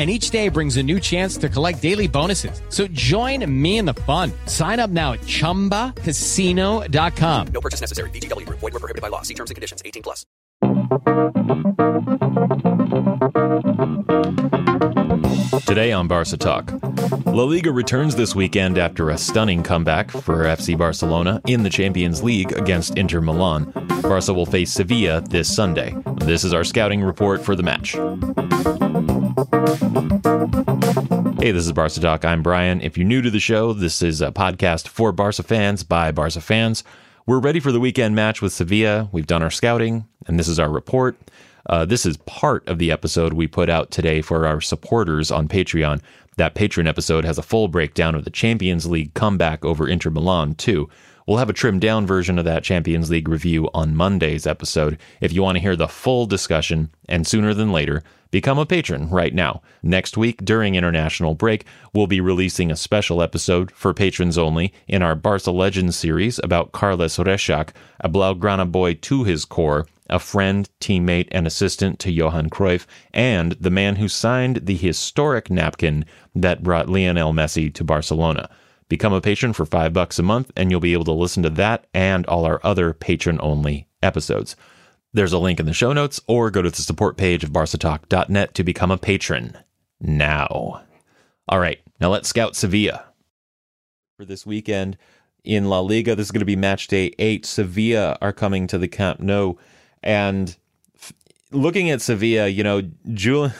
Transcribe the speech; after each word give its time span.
And 0.00 0.08
each 0.08 0.30
day 0.30 0.48
brings 0.48 0.78
a 0.78 0.82
new 0.82 0.98
chance 0.98 1.36
to 1.36 1.50
collect 1.50 1.82
daily 1.82 2.08
bonuses. 2.08 2.62
So 2.70 2.86
join 2.86 3.44
me 3.62 3.76
in 3.76 3.84
the 3.84 3.92
fun. 3.92 4.32
Sign 4.46 4.80
up 4.80 4.88
now 4.88 5.12
at 5.12 5.20
chumbacasino.com. 5.20 7.46
No 7.48 7.60
purchase 7.60 7.82
necessary. 7.82 8.08
VGW 8.08 8.46
Group. 8.46 8.60
Void 8.60 8.72
were 8.72 8.80
prohibited 8.80 9.02
by 9.02 9.08
law. 9.08 9.20
See 9.20 9.34
terms 9.34 9.50
and 9.50 9.56
conditions. 9.56 9.82
18 9.84 10.02
plus. 10.02 10.24
Today 15.66 15.92
on 15.92 16.08
Barca 16.08 16.38
Talk, 16.38 16.72
La 17.26 17.44
Liga 17.44 17.70
returns 17.70 18.16
this 18.16 18.34
weekend 18.34 18.78
after 18.78 19.10
a 19.10 19.18
stunning 19.18 19.62
comeback 19.62 20.10
for 20.10 20.44
FC 20.44 20.78
Barcelona 20.78 21.42
in 21.46 21.62
the 21.62 21.68
Champions 21.68 22.22
League 22.22 22.52
against 22.52 22.96
Inter 22.96 23.20
Milan. 23.20 23.70
Barca 24.00 24.32
will 24.32 24.46
face 24.46 24.72
Sevilla 24.72 25.20
this 25.20 25.54
Sunday. 25.54 25.94
This 26.16 26.42
is 26.42 26.54
our 26.54 26.64
scouting 26.64 27.02
report 27.02 27.44
for 27.44 27.54
the 27.54 27.62
match. 27.62 27.98
Hey, 29.40 29.46
this 31.50 31.64
is 31.64 31.72
Barca 31.72 31.98
Talk. 31.98 32.26
I'm 32.26 32.42
Brian. 32.42 32.82
If 32.82 32.98
you're 32.98 33.06
new 33.06 33.22
to 33.22 33.30
the 33.30 33.40
show, 33.40 33.72
this 33.72 34.02
is 34.02 34.20
a 34.20 34.30
podcast 34.30 34.86
for 34.86 35.12
Barca 35.12 35.42
fans 35.42 35.82
by 35.82 36.12
Barca 36.12 36.42
fans. 36.42 36.84
We're 37.24 37.40
ready 37.40 37.58
for 37.58 37.72
the 37.72 37.80
weekend 37.80 38.14
match 38.14 38.42
with 38.42 38.52
Sevilla. 38.52 39.08
We've 39.12 39.26
done 39.26 39.42
our 39.42 39.50
scouting, 39.50 40.06
and 40.26 40.38
this 40.38 40.46
is 40.46 40.58
our 40.58 40.68
report. 40.68 41.16
Uh, 41.64 41.86
this 41.86 42.04
is 42.04 42.18
part 42.18 42.68
of 42.68 42.78
the 42.78 42.90
episode 42.92 43.32
we 43.32 43.46
put 43.46 43.70
out 43.70 43.90
today 43.90 44.20
for 44.20 44.46
our 44.46 44.60
supporters 44.60 45.30
on 45.30 45.48
Patreon. 45.48 46.02
That 46.36 46.54
Patreon 46.54 46.86
episode 46.86 47.24
has 47.24 47.38
a 47.38 47.42
full 47.42 47.68
breakdown 47.68 48.14
of 48.14 48.24
the 48.24 48.30
Champions 48.30 48.84
League 48.84 49.14
comeback 49.14 49.64
over 49.64 49.88
Inter 49.88 50.10
Milan, 50.10 50.54
too. 50.54 50.90
We'll 51.26 51.38
have 51.38 51.48
a 51.48 51.54
trimmed 51.54 51.80
down 51.80 52.06
version 52.06 52.38
of 52.38 52.44
that 52.44 52.62
Champions 52.62 53.08
League 53.08 53.28
review 53.28 53.70
on 53.72 53.96
Monday's 53.96 54.46
episode. 54.46 54.98
If 55.22 55.32
you 55.32 55.42
want 55.42 55.56
to 55.56 55.62
hear 55.62 55.76
the 55.76 55.88
full 55.88 56.26
discussion, 56.26 56.90
and 57.08 57.26
sooner 57.26 57.54
than 57.54 57.72
later, 57.72 58.02
become 58.30 58.58
a 58.58 58.66
patron 58.66 59.08
right 59.10 59.34
now. 59.34 59.62
Next 59.82 60.16
week, 60.16 60.44
during 60.44 60.74
international 60.74 61.34
break, 61.34 61.64
we'll 61.92 62.06
be 62.06 62.20
releasing 62.20 62.70
a 62.70 62.76
special 62.76 63.22
episode 63.22 63.70
for 63.72 63.94
patrons 63.94 64.38
only 64.38 64.72
in 64.86 65.02
our 65.02 65.14
Barca 65.14 65.50
Legends 65.50 65.96
series 65.96 66.40
about 66.42 66.72
Carles 66.72 67.16
Rexach, 67.16 67.70
a 68.00 68.08
Blaugrana 68.08 68.70
boy 68.70 68.94
to 68.94 69.24
his 69.24 69.44
core, 69.44 69.86
a 70.08 70.18
friend, 70.18 70.68
teammate, 70.80 71.28
and 71.30 71.46
assistant 71.46 71.98
to 72.00 72.10
Johan 72.10 72.50
Cruyff, 72.50 72.86
and 73.14 73.52
the 73.52 73.70
man 73.70 73.96
who 73.96 74.08
signed 74.08 74.56
the 74.64 74.76
historic 74.76 75.50
napkin 75.50 76.04
that 76.34 76.62
brought 76.62 76.88
Lionel 76.88 77.32
Messi 77.32 77.72
to 77.74 77.84
Barcelona. 77.84 78.50
Become 78.88 79.12
a 79.12 79.20
patron 79.20 79.52
for 79.52 79.64
five 79.64 79.92
bucks 79.92 80.18
a 80.18 80.22
month, 80.24 80.50
and 80.56 80.70
you'll 80.70 80.80
be 80.80 80.94
able 80.94 81.04
to 81.04 81.12
listen 81.12 81.44
to 81.44 81.50
that 81.50 81.86
and 81.94 82.26
all 82.26 82.44
our 82.44 82.60
other 82.64 82.92
patron 82.92 83.38
only 83.40 83.86
episodes. 84.02 84.56
There's 85.12 85.32
a 85.32 85.38
link 85.38 85.58
in 85.58 85.66
the 85.66 85.72
show 85.72 85.92
notes, 85.92 86.20
or 86.26 86.50
go 86.50 86.62
to 86.62 86.70
the 86.70 86.82
support 86.82 87.16
page 87.16 87.42
of 87.42 87.50
barcatalk.net 87.50 88.54
to 88.54 88.64
become 88.64 88.90
a 88.90 88.98
patron 88.98 89.58
now. 90.00 90.82
All 91.48 91.58
right, 91.58 91.80
now 92.00 92.10
let's 92.10 92.28
scout 92.28 92.54
Sevilla. 92.54 93.06
For 94.16 94.24
this 94.24 94.46
weekend 94.46 94.96
in 95.42 95.68
La 95.68 95.80
Liga, 95.80 96.14
this 96.14 96.26
is 96.26 96.30
going 96.30 96.40
to 96.40 96.44
be 96.44 96.56
match 96.56 96.86
day 96.86 97.12
eight. 97.18 97.44
Sevilla 97.44 98.18
are 98.22 98.32
coming 98.32 98.66
to 98.68 98.78
the 98.78 98.86
Camp 98.86 99.18
Nou. 99.18 99.54
And 100.02 100.56
f- 100.96 101.12
looking 101.50 101.90
at 101.90 102.00
Sevilla, 102.00 102.46
you 102.46 102.62
know, 102.62 102.82
Julian, 103.12 103.52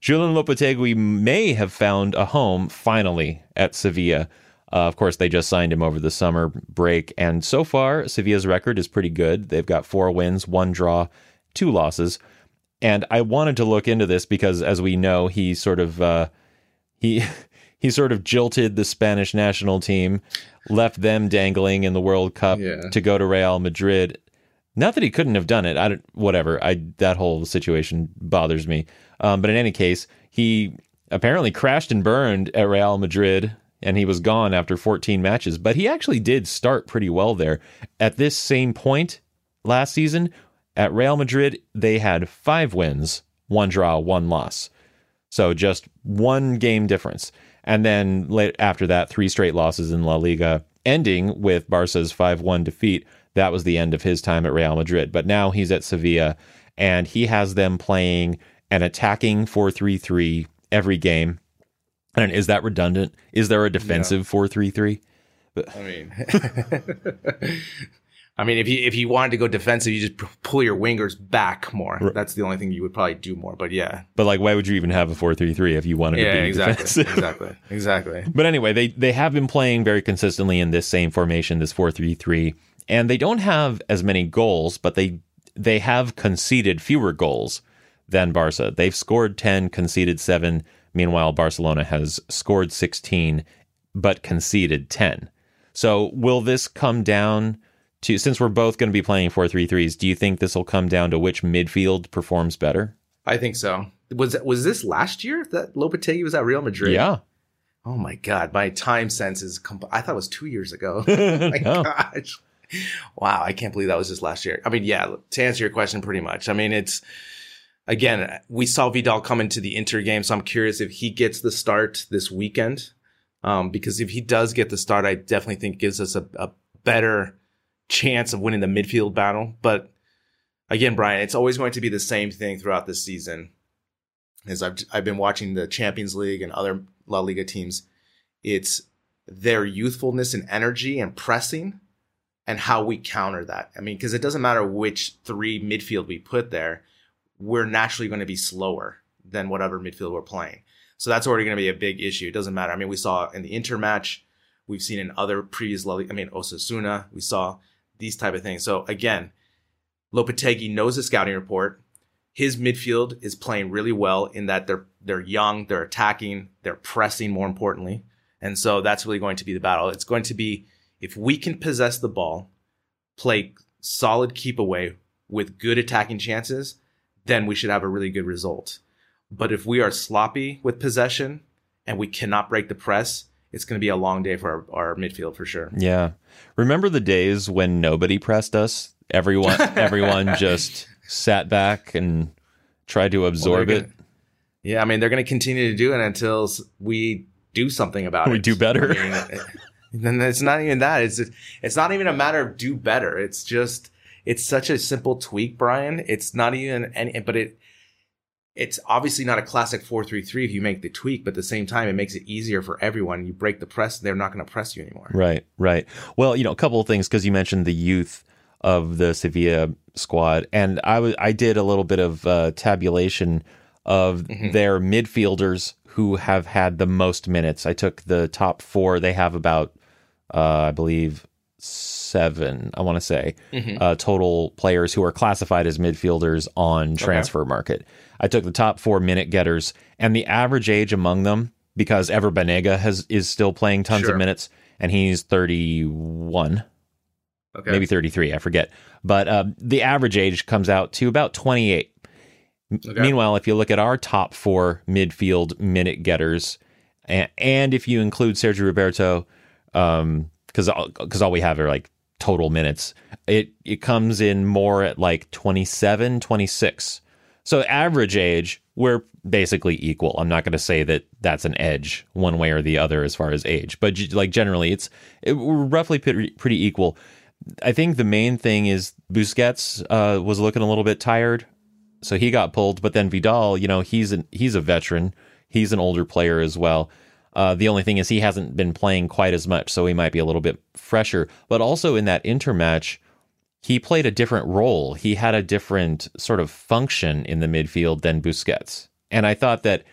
Julian 0.00 0.34
Lopetegui 0.34 0.94
may 0.94 1.54
have 1.54 1.72
found 1.72 2.14
a 2.14 2.26
home 2.26 2.68
finally 2.68 3.42
at 3.56 3.74
Sevilla. 3.74 4.28
Uh, 4.72 4.86
of 4.86 4.96
course, 4.96 5.16
they 5.16 5.28
just 5.28 5.48
signed 5.48 5.72
him 5.72 5.82
over 5.82 5.98
the 5.98 6.10
summer 6.10 6.48
break, 6.68 7.12
and 7.16 7.42
so 7.44 7.64
far, 7.64 8.06
Sevilla's 8.06 8.46
record 8.46 8.78
is 8.78 8.86
pretty 8.88 9.08
good. 9.10 9.48
They've 9.48 9.64
got 9.64 9.86
four 9.86 10.10
wins, 10.10 10.46
one 10.46 10.72
draw, 10.72 11.08
two 11.54 11.70
losses. 11.70 12.18
And 12.82 13.04
I 13.10 13.22
wanted 13.22 13.56
to 13.56 13.64
look 13.64 13.88
into 13.88 14.06
this 14.06 14.24
because, 14.26 14.62
as 14.62 14.80
we 14.82 14.94
know, 14.96 15.26
he 15.26 15.54
sort 15.54 15.80
of 15.80 16.00
uh, 16.02 16.28
he 16.96 17.24
he 17.80 17.90
sort 17.90 18.12
of 18.12 18.22
jilted 18.24 18.76
the 18.76 18.84
Spanish 18.84 19.34
national 19.34 19.80
team, 19.80 20.20
left 20.68 21.00
them 21.00 21.28
dangling 21.28 21.84
in 21.84 21.92
the 21.92 22.00
World 22.00 22.34
Cup 22.34 22.58
Yeah. 22.58 22.88
to 22.92 23.00
go 23.00 23.16
to 23.18 23.24
Real 23.26 23.58
Madrid. 23.58 24.18
Not 24.76 24.94
that 24.94 25.02
he 25.02 25.10
couldn't 25.10 25.34
have 25.34 25.46
done 25.48 25.64
it. 25.66 25.76
I 25.76 25.88
don't, 25.88 26.04
whatever. 26.12 26.62
I 26.62 26.80
that 26.98 27.16
whole 27.16 27.44
situation 27.46 28.10
bothers 28.20 28.68
me. 28.68 28.86
Um, 29.20 29.40
but 29.40 29.50
in 29.50 29.56
any 29.56 29.72
case, 29.72 30.06
he 30.30 30.74
apparently 31.10 31.50
crashed 31.50 31.90
and 31.90 32.04
burned 32.04 32.54
at 32.54 32.68
Real 32.68 32.96
Madrid, 32.98 33.56
and 33.82 33.96
he 33.96 34.04
was 34.04 34.20
gone 34.20 34.54
after 34.54 34.76
14 34.76 35.22
matches. 35.22 35.58
But 35.58 35.76
he 35.76 35.86
actually 35.86 36.20
did 36.20 36.48
start 36.48 36.86
pretty 36.86 37.08
well 37.08 37.34
there. 37.34 37.60
At 38.00 38.16
this 38.16 38.36
same 38.36 38.74
point 38.74 39.20
last 39.64 39.94
season, 39.94 40.30
at 40.76 40.92
Real 40.92 41.16
Madrid, 41.16 41.60
they 41.74 41.98
had 41.98 42.28
five 42.28 42.74
wins, 42.74 43.22
one 43.48 43.68
draw, 43.68 43.98
one 43.98 44.28
loss. 44.28 44.70
So 45.30 45.54
just 45.54 45.88
one 46.02 46.56
game 46.56 46.86
difference. 46.86 47.32
And 47.64 47.84
then 47.84 48.28
late 48.28 48.56
after 48.58 48.86
that, 48.86 49.10
three 49.10 49.28
straight 49.28 49.54
losses 49.54 49.92
in 49.92 50.04
La 50.04 50.16
Liga, 50.16 50.64
ending 50.86 51.40
with 51.40 51.68
Barca's 51.68 52.12
5 52.12 52.40
1 52.40 52.64
defeat. 52.64 53.06
That 53.34 53.52
was 53.52 53.64
the 53.64 53.76
end 53.76 53.92
of 53.94 54.02
his 54.02 54.22
time 54.22 54.46
at 54.46 54.52
Real 54.52 54.76
Madrid. 54.76 55.12
But 55.12 55.26
now 55.26 55.50
he's 55.50 55.70
at 55.70 55.84
Sevilla 55.84 56.36
and 56.78 57.06
he 57.06 57.26
has 57.26 57.54
them 57.54 57.76
playing 57.76 58.38
an 58.70 58.82
attacking 58.82 59.46
4 59.46 59.70
3 59.70 59.98
3 59.98 60.46
every 60.72 60.96
game. 60.96 61.40
And 62.14 62.32
is 62.32 62.46
that 62.46 62.62
redundant? 62.62 63.14
Is 63.32 63.48
there 63.48 63.64
a 63.64 63.70
defensive 63.70 64.26
4 64.26 64.48
3 64.48 64.70
3? 64.70 65.00
I 65.56 65.82
mean, 65.82 66.12
I 68.38 68.44
mean, 68.44 68.58
if 68.58 68.68
you 68.68 68.86
if 68.86 68.94
you 68.94 69.08
wanted 69.08 69.32
to 69.32 69.36
go 69.36 69.48
defensive, 69.48 69.92
you 69.92 70.08
just 70.08 70.42
pull 70.44 70.62
your 70.62 70.76
wingers 70.76 71.16
back 71.18 71.74
more. 71.74 72.12
That's 72.14 72.34
the 72.34 72.42
only 72.42 72.56
thing 72.56 72.70
you 72.70 72.82
would 72.82 72.94
probably 72.94 73.14
do 73.14 73.34
more. 73.34 73.56
But 73.56 73.72
yeah, 73.72 74.02
But 74.14 74.26
like, 74.26 74.38
why 74.38 74.54
would 74.54 74.68
you 74.68 74.76
even 74.76 74.90
have 74.90 75.10
a 75.10 75.16
4 75.16 75.34
3 75.34 75.52
3 75.52 75.74
if 75.76 75.84
you 75.84 75.96
wanted 75.96 76.20
yeah, 76.20 76.34
to 76.34 76.40
be 76.42 76.46
exactly, 76.46 76.84
defensive? 76.84 77.08
exactly, 77.18 77.56
exactly. 77.70 78.24
But 78.32 78.46
anyway, 78.46 78.72
they 78.72 78.88
they 78.88 79.12
have 79.12 79.32
been 79.32 79.48
playing 79.48 79.82
very 79.82 80.00
consistently 80.00 80.60
in 80.60 80.70
this 80.70 80.86
same 80.86 81.10
formation, 81.10 81.58
this 81.58 81.72
4-3-3, 81.72 82.54
and 82.88 83.10
they 83.10 83.16
don't 83.16 83.38
have 83.38 83.82
as 83.88 84.04
many 84.04 84.22
goals, 84.24 84.78
but 84.78 84.94
they 84.94 85.18
they 85.56 85.80
have 85.80 86.14
conceded 86.14 86.80
fewer 86.80 87.12
goals 87.12 87.62
than 88.08 88.30
Barca. 88.30 88.70
They've 88.70 88.94
scored 88.94 89.36
10, 89.36 89.68
conceded 89.70 90.20
7. 90.20 90.64
Meanwhile, 90.94 91.32
Barcelona 91.32 91.84
has 91.84 92.20
scored 92.28 92.72
16 92.72 93.44
but 93.94 94.22
conceded 94.22 94.90
10. 94.90 95.30
So, 95.72 96.10
will 96.12 96.40
this 96.40 96.68
come 96.68 97.02
down 97.02 97.58
to 98.02 98.18
since 98.18 98.38
we're 98.40 98.48
both 98.48 98.78
going 98.78 98.88
to 98.90 98.92
be 98.92 99.02
playing 99.02 99.30
4-3-3s, 99.30 99.96
do 99.98 100.06
you 100.06 100.14
think 100.14 100.38
this 100.40 100.54
will 100.54 100.64
come 100.64 100.88
down 100.88 101.10
to 101.10 101.18
which 101.18 101.42
midfield 101.42 102.10
performs 102.10 102.56
better? 102.56 102.96
I 103.26 103.36
think 103.36 103.56
so. 103.56 103.86
Was 104.14 104.36
was 104.44 104.64
this 104.64 104.84
last 104.84 105.22
year 105.24 105.44
that 105.50 105.74
Lopetegui 105.74 106.22
was 106.24 106.34
at 106.34 106.44
Real 106.44 106.62
Madrid? 106.62 106.92
Yeah. 106.92 107.18
Oh 107.84 107.96
my 107.96 108.14
god, 108.16 108.52
my 108.52 108.70
time 108.70 109.10
sense 109.10 109.42
is. 109.42 109.58
Comp- 109.58 109.84
I 109.90 110.00
thought 110.00 110.12
it 110.12 110.16
was 110.16 110.28
two 110.28 110.46
years 110.46 110.72
ago. 110.72 111.04
oh 111.06 111.38
my 111.50 111.58
No. 111.58 111.82
gosh. 111.82 112.38
Wow, 113.16 113.42
I 113.44 113.52
can't 113.52 113.72
believe 113.72 113.88
that 113.88 113.98
was 113.98 114.08
just 114.08 114.22
last 114.22 114.44
year. 114.44 114.60
I 114.64 114.68
mean, 114.68 114.84
yeah. 114.84 115.14
To 115.30 115.42
answer 115.42 115.64
your 115.64 115.70
question, 115.72 116.00
pretty 116.02 116.20
much. 116.20 116.48
I 116.48 116.52
mean, 116.52 116.72
it's 116.72 117.02
again, 117.88 118.40
we 118.48 118.66
saw 118.66 118.90
Vidal 118.90 119.20
come 119.20 119.40
into 119.40 119.60
the 119.60 119.74
Inter 119.74 120.02
game, 120.02 120.22
so 120.22 120.34
I'm 120.34 120.42
curious 120.42 120.80
if 120.80 120.90
he 120.92 121.10
gets 121.10 121.40
the 121.40 121.50
start 121.50 122.06
this 122.10 122.30
weekend. 122.30 122.90
Um, 123.42 123.70
because 123.70 124.00
if 124.00 124.10
he 124.10 124.20
does 124.20 124.52
get 124.52 124.68
the 124.68 124.76
start, 124.76 125.04
I 125.04 125.14
definitely 125.14 125.56
think 125.56 125.78
gives 125.78 126.00
us 126.00 126.14
a, 126.14 126.28
a 126.34 126.50
better 126.84 127.38
chance 127.88 128.32
of 128.32 128.40
winning 128.40 128.60
the 128.60 128.66
midfield 128.66 129.14
battle. 129.14 129.54
But 129.62 129.92
again, 130.68 130.94
Brian, 130.94 131.22
it's 131.22 131.34
always 131.34 131.56
going 131.56 131.72
to 131.72 131.80
be 131.80 131.88
the 131.88 132.00
same 132.00 132.30
thing 132.30 132.58
throughout 132.58 132.86
this 132.86 133.02
season. 133.02 133.50
As 134.46 134.62
I've 134.62 134.78
I've 134.92 135.04
been 135.04 135.18
watching 135.18 135.54
the 135.54 135.66
Champions 135.66 136.14
League 136.14 136.42
and 136.42 136.52
other 136.52 136.82
La 137.06 137.20
Liga 137.20 137.44
teams, 137.44 137.82
it's 138.42 138.82
their 139.26 139.64
youthfulness 139.64 140.34
and 140.34 140.46
energy 140.50 140.98
and 140.98 141.14
pressing 141.14 141.80
and 142.46 142.58
how 142.58 142.82
we 142.82 142.98
counter 142.98 143.44
that. 143.44 143.70
I 143.76 143.80
mean, 143.80 143.96
because 143.96 144.14
it 144.14 144.22
doesn't 144.22 144.42
matter 144.42 144.66
which 144.66 145.16
three 145.22 145.62
midfield 145.62 146.06
we 146.06 146.18
put 146.18 146.50
there, 146.50 146.82
we're 147.38 147.66
naturally 147.66 148.08
going 148.08 148.20
to 148.20 148.26
be 148.26 148.36
slower 148.36 148.98
than 149.24 149.48
whatever 149.48 149.78
midfield 149.78 150.12
we're 150.12 150.22
playing. 150.22 150.62
So 150.96 151.10
that's 151.10 151.26
already 151.26 151.44
going 151.44 151.56
to 151.56 151.62
be 151.62 151.68
a 151.68 151.74
big 151.74 152.00
issue. 152.00 152.26
It 152.26 152.34
doesn't 152.34 152.54
matter. 152.54 152.72
I 152.72 152.76
mean, 152.76 152.88
we 152.88 152.96
saw 152.96 153.30
in 153.30 153.42
the 153.42 153.52
Inter 153.52 153.78
match, 153.78 154.26
we've 154.66 154.82
seen 154.82 154.98
in 154.98 155.12
other 155.16 155.42
previous, 155.42 155.86
I 155.86 155.96
mean, 156.12 156.30
Osasuna, 156.30 157.06
we 157.12 157.20
saw 157.20 157.58
these 157.98 158.16
type 158.16 158.34
of 158.34 158.42
things. 158.42 158.64
So 158.64 158.84
again, 158.86 159.32
Lopetegui 160.12 160.72
knows 160.72 160.96
the 160.96 161.02
scouting 161.02 161.34
report. 161.34 161.82
His 162.32 162.56
midfield 162.56 163.22
is 163.22 163.34
playing 163.34 163.70
really 163.70 163.92
well 163.92 164.26
in 164.26 164.46
that 164.46 164.66
they're 164.66 164.86
they're 165.00 165.20
young, 165.20 165.66
they're 165.66 165.82
attacking, 165.82 166.50
they're 166.62 166.74
pressing 166.74 167.30
more 167.30 167.46
importantly. 167.46 168.04
And 168.40 168.58
so 168.58 168.80
that's 168.80 169.06
really 169.06 169.18
going 169.18 169.36
to 169.36 169.44
be 169.44 169.54
the 169.54 169.60
battle. 169.60 169.88
It's 169.88 170.04
going 170.04 170.22
to 170.24 170.34
be 170.34 170.66
if 171.00 171.16
we 171.16 171.36
can 171.36 171.58
possess 171.58 171.98
the 171.98 172.08
ball, 172.08 172.50
play 173.16 173.54
solid 173.80 174.34
keep 174.34 174.58
away 174.58 174.96
with 175.28 175.58
good 175.58 175.78
attacking 175.78 176.18
chances, 176.18 176.76
then 177.28 177.46
we 177.46 177.54
should 177.54 177.70
have 177.70 177.84
a 177.84 177.88
really 177.88 178.10
good 178.10 178.26
result. 178.26 178.80
But 179.30 179.52
if 179.52 179.64
we 179.64 179.80
are 179.80 179.90
sloppy 179.90 180.58
with 180.62 180.80
possession 180.80 181.42
and 181.86 181.98
we 181.98 182.08
cannot 182.08 182.48
break 182.48 182.68
the 182.68 182.74
press, 182.74 183.26
it's 183.52 183.64
going 183.64 183.78
to 183.78 183.84
be 183.84 183.88
a 183.88 183.96
long 183.96 184.22
day 184.22 184.36
for 184.36 184.66
our, 184.72 184.90
our 184.90 184.96
midfield 184.96 185.36
for 185.36 185.44
sure. 185.44 185.70
Yeah. 185.76 186.12
Remember 186.56 186.88
the 186.88 187.00
days 187.00 187.48
when 187.48 187.80
nobody 187.80 188.18
pressed 188.18 188.56
us? 188.56 188.94
Everyone 189.10 189.60
everyone 189.60 190.34
just 190.36 190.88
sat 191.06 191.48
back 191.48 191.94
and 191.94 192.32
tried 192.86 193.12
to 193.12 193.26
absorb 193.26 193.68
well, 193.68 193.78
it. 193.78 193.80
Gonna, 193.82 193.92
yeah, 194.62 194.82
I 194.82 194.84
mean 194.84 195.00
they're 195.00 195.08
going 195.08 195.24
to 195.24 195.28
continue 195.28 195.70
to 195.70 195.76
do 195.76 195.94
it 195.94 196.00
until 196.00 196.50
we 196.78 197.26
do 197.54 197.70
something 197.70 198.06
about 198.06 198.26
we 198.26 198.32
it. 198.32 198.36
We 198.36 198.40
do 198.40 198.56
better. 198.56 198.94
I 198.98 199.28
mean, 199.30 199.40
then 199.92 200.20
it's 200.20 200.42
not 200.42 200.60
even 200.60 200.80
that. 200.80 201.02
It's 201.02 201.20
it's 201.62 201.76
not 201.76 201.92
even 201.92 202.06
a 202.06 202.12
matter 202.12 202.40
of 202.40 202.58
do 202.58 202.76
better. 202.76 203.18
It's 203.18 203.44
just 203.44 203.90
it's 204.28 204.44
such 204.44 204.68
a 204.68 204.78
simple 204.78 205.16
tweak, 205.16 205.56
Brian. 205.56 206.04
It's 206.06 206.34
not 206.34 206.54
even 206.54 206.92
any, 206.94 207.18
but 207.20 207.34
it 207.34 207.58
it's 208.54 208.78
obviously 208.84 209.24
not 209.24 209.38
a 209.38 209.42
classic 209.42 209.82
433 209.82 210.44
if 210.44 210.50
you 210.50 210.60
make 210.60 210.82
the 210.82 210.90
tweak, 210.90 211.24
but 211.24 211.30
at 211.30 211.36
the 211.36 211.42
same 211.42 211.64
time, 211.64 211.88
it 211.88 211.94
makes 211.94 212.14
it 212.14 212.24
easier 212.26 212.60
for 212.60 212.78
everyone. 212.84 213.24
You 213.24 213.32
break 213.32 213.58
the 213.58 213.66
press, 213.66 213.98
they're 213.98 214.14
not 214.14 214.34
going 214.34 214.44
to 214.44 214.52
press 214.52 214.76
you 214.76 214.82
anymore. 214.82 215.10
Right, 215.14 215.46
right. 215.56 215.86
Well, 216.18 216.36
you 216.36 216.44
know, 216.44 216.50
a 216.50 216.56
couple 216.56 216.78
of 216.78 216.86
things 216.86 217.08
because 217.08 217.24
you 217.24 217.32
mentioned 217.32 217.64
the 217.64 217.72
youth 217.72 218.22
of 218.60 218.98
the 218.98 219.14
Sevilla 219.14 219.70
squad, 219.94 220.46
and 220.52 220.78
I 220.84 221.00
was 221.00 221.14
I 221.18 221.32
did 221.32 221.56
a 221.56 221.62
little 221.62 221.84
bit 221.84 221.98
of 221.98 222.26
uh, 222.26 222.50
tabulation 222.50 223.42
of 223.86 224.24
mm-hmm. 224.24 224.50
their 224.50 224.78
midfielders 224.78 225.72
who 225.86 226.16
have 226.16 226.44
had 226.44 226.76
the 226.76 226.86
most 226.86 227.28
minutes. 227.28 227.64
I 227.64 227.72
took 227.72 228.02
the 228.02 228.28
top 228.28 228.60
four. 228.60 229.00
They 229.00 229.14
have 229.14 229.34
about, 229.34 229.72
uh, 230.34 230.66
I 230.68 230.72
believe, 230.72 231.26
seven. 231.58 232.70
I 232.74 232.82
want 232.82 232.96
to 232.96 233.00
say 233.00 233.34
mm-hmm. 233.52 233.76
uh, 233.80 233.94
total 233.96 234.50
players 234.50 234.94
who 234.94 235.02
are 235.04 235.12
classified 235.12 235.66
as 235.66 235.78
midfielders 235.78 236.48
on 236.56 236.96
transfer 236.96 237.42
okay. 237.42 237.48
market. 237.48 237.86
I 238.20 238.28
took 238.28 238.44
the 238.44 238.50
top 238.50 238.78
four 238.78 239.00
minute 239.00 239.30
getters, 239.30 239.74
and 239.98 240.14
the 240.14 240.26
average 240.26 240.68
age 240.68 240.92
among 240.92 241.22
them, 241.22 241.52
because 241.76 242.10
Ever 242.10 242.30
Banega 242.30 242.78
has 242.78 243.06
is 243.08 243.28
still 243.28 243.52
playing 243.52 243.84
tons 243.84 244.02
sure. 244.02 244.12
of 244.12 244.18
minutes, 244.18 244.48
and 244.80 244.90
he's 244.90 245.22
thirty 245.22 245.84
one. 245.84 246.64
Okay. 247.56 247.72
Maybe 247.72 247.86
33, 247.86 248.34
I 248.34 248.38
forget. 248.38 248.70
But 249.02 249.26
uh, 249.26 249.44
the 249.56 249.82
average 249.82 250.16
age 250.16 250.46
comes 250.46 250.68
out 250.68 250.92
to 250.94 251.08
about 251.08 251.34
28. 251.34 251.92
Okay. 252.72 253.00
Meanwhile, 253.00 253.36
if 253.36 253.46
you 253.46 253.54
look 253.54 253.70
at 253.70 253.78
our 253.78 253.96
top 253.96 254.34
four 254.34 254.82
midfield 254.86 255.58
minute 255.58 256.02
getters, 256.02 256.58
and, 257.06 257.28
and 257.38 257.74
if 257.74 257.88
you 257.88 258.00
include 258.00 258.36
Sergio 258.36 258.66
Roberto, 258.66 259.26
um, 259.74 260.30
because 260.58 260.92
because 260.98 261.22
all 261.22 261.30
we 261.30 261.40
have 261.40 261.60
are 261.60 261.68
like 261.68 261.90
total 262.18 262.50
minutes, 262.50 262.94
it 263.26 263.52
it 263.64 263.76
comes 263.76 264.20
in 264.20 264.44
more 264.44 264.82
at 264.82 264.98
like 264.98 265.30
27, 265.30 266.20
26. 266.20 267.00
So 267.44 267.62
average 267.62 268.16
age, 268.16 268.62
we're 268.74 269.04
basically 269.28 269.82
equal. 269.82 270.14
I'm 270.18 270.28
not 270.28 270.44
going 270.44 270.52
to 270.52 270.58
say 270.58 270.82
that 270.82 271.04
that's 271.20 271.44
an 271.44 271.58
edge 271.60 272.06
one 272.12 272.38
way 272.38 272.50
or 272.50 272.60
the 272.60 272.78
other 272.78 273.04
as 273.04 273.14
far 273.14 273.30
as 273.30 273.46
age, 273.46 273.78
but 273.80 273.96
like 274.12 274.30
generally, 274.30 274.72
it's 274.72 274.90
it, 275.22 275.34
we're 275.34 275.64
roughly 275.64 275.98
pretty, 275.98 276.30
pretty 276.30 276.62
equal. 276.62 276.98
I 277.62 277.72
think 277.72 277.96
the 277.96 278.04
main 278.04 278.36
thing 278.36 278.66
is 278.66 278.92
Busquets 279.12 279.84
uh, 279.88 280.20
was 280.20 280.40
looking 280.40 280.60
a 280.60 280.68
little 280.68 280.84
bit 280.84 281.00
tired, 281.00 281.46
so 282.02 282.18
he 282.18 282.30
got 282.30 282.52
pulled. 282.52 282.82
But 282.82 282.94
then 282.94 283.08
Vidal, 283.08 283.56
you 283.56 283.68
know, 283.68 283.80
he's 283.80 284.10
an, 284.12 284.26
he's 284.32 284.56
a 284.56 284.60
veteran, 284.60 285.14
he's 285.48 285.72
an 285.72 285.78
older 285.78 286.04
player 286.04 286.40
as 286.40 286.58
well. 286.58 286.90
Uh, 287.34 287.54
the 287.54 287.68
only 287.68 287.82
thing 287.82 287.98
is 287.98 288.08
he 288.08 288.20
hasn't 288.20 288.56
been 288.56 288.72
playing 288.72 289.08
quite 289.08 289.34
as 289.34 289.46
much, 289.46 289.70
so 289.70 289.86
he 289.86 289.94
might 289.94 290.12
be 290.12 290.18
a 290.18 290.24
little 290.24 290.40
bit 290.40 290.60
fresher. 290.74 291.28
But 291.48 291.60
also 291.60 291.94
in 291.94 292.04
that 292.06 292.24
Inter 292.24 292.52
match, 292.52 293.00
he 293.62 293.78
played 293.78 294.06
a 294.06 294.10
different 294.10 294.46
role. 294.46 294.94
He 294.94 295.14
had 295.14 295.34
a 295.34 295.42
different 295.42 296.08
sort 296.16 296.40
of 296.40 296.50
function 296.50 297.24
in 297.24 297.40
the 297.40 297.46
midfield 297.46 298.02
than 298.02 298.22
Busquets. 298.22 298.88
And 299.10 299.26
I 299.26 299.34
thought 299.34 299.62
that 299.62 299.84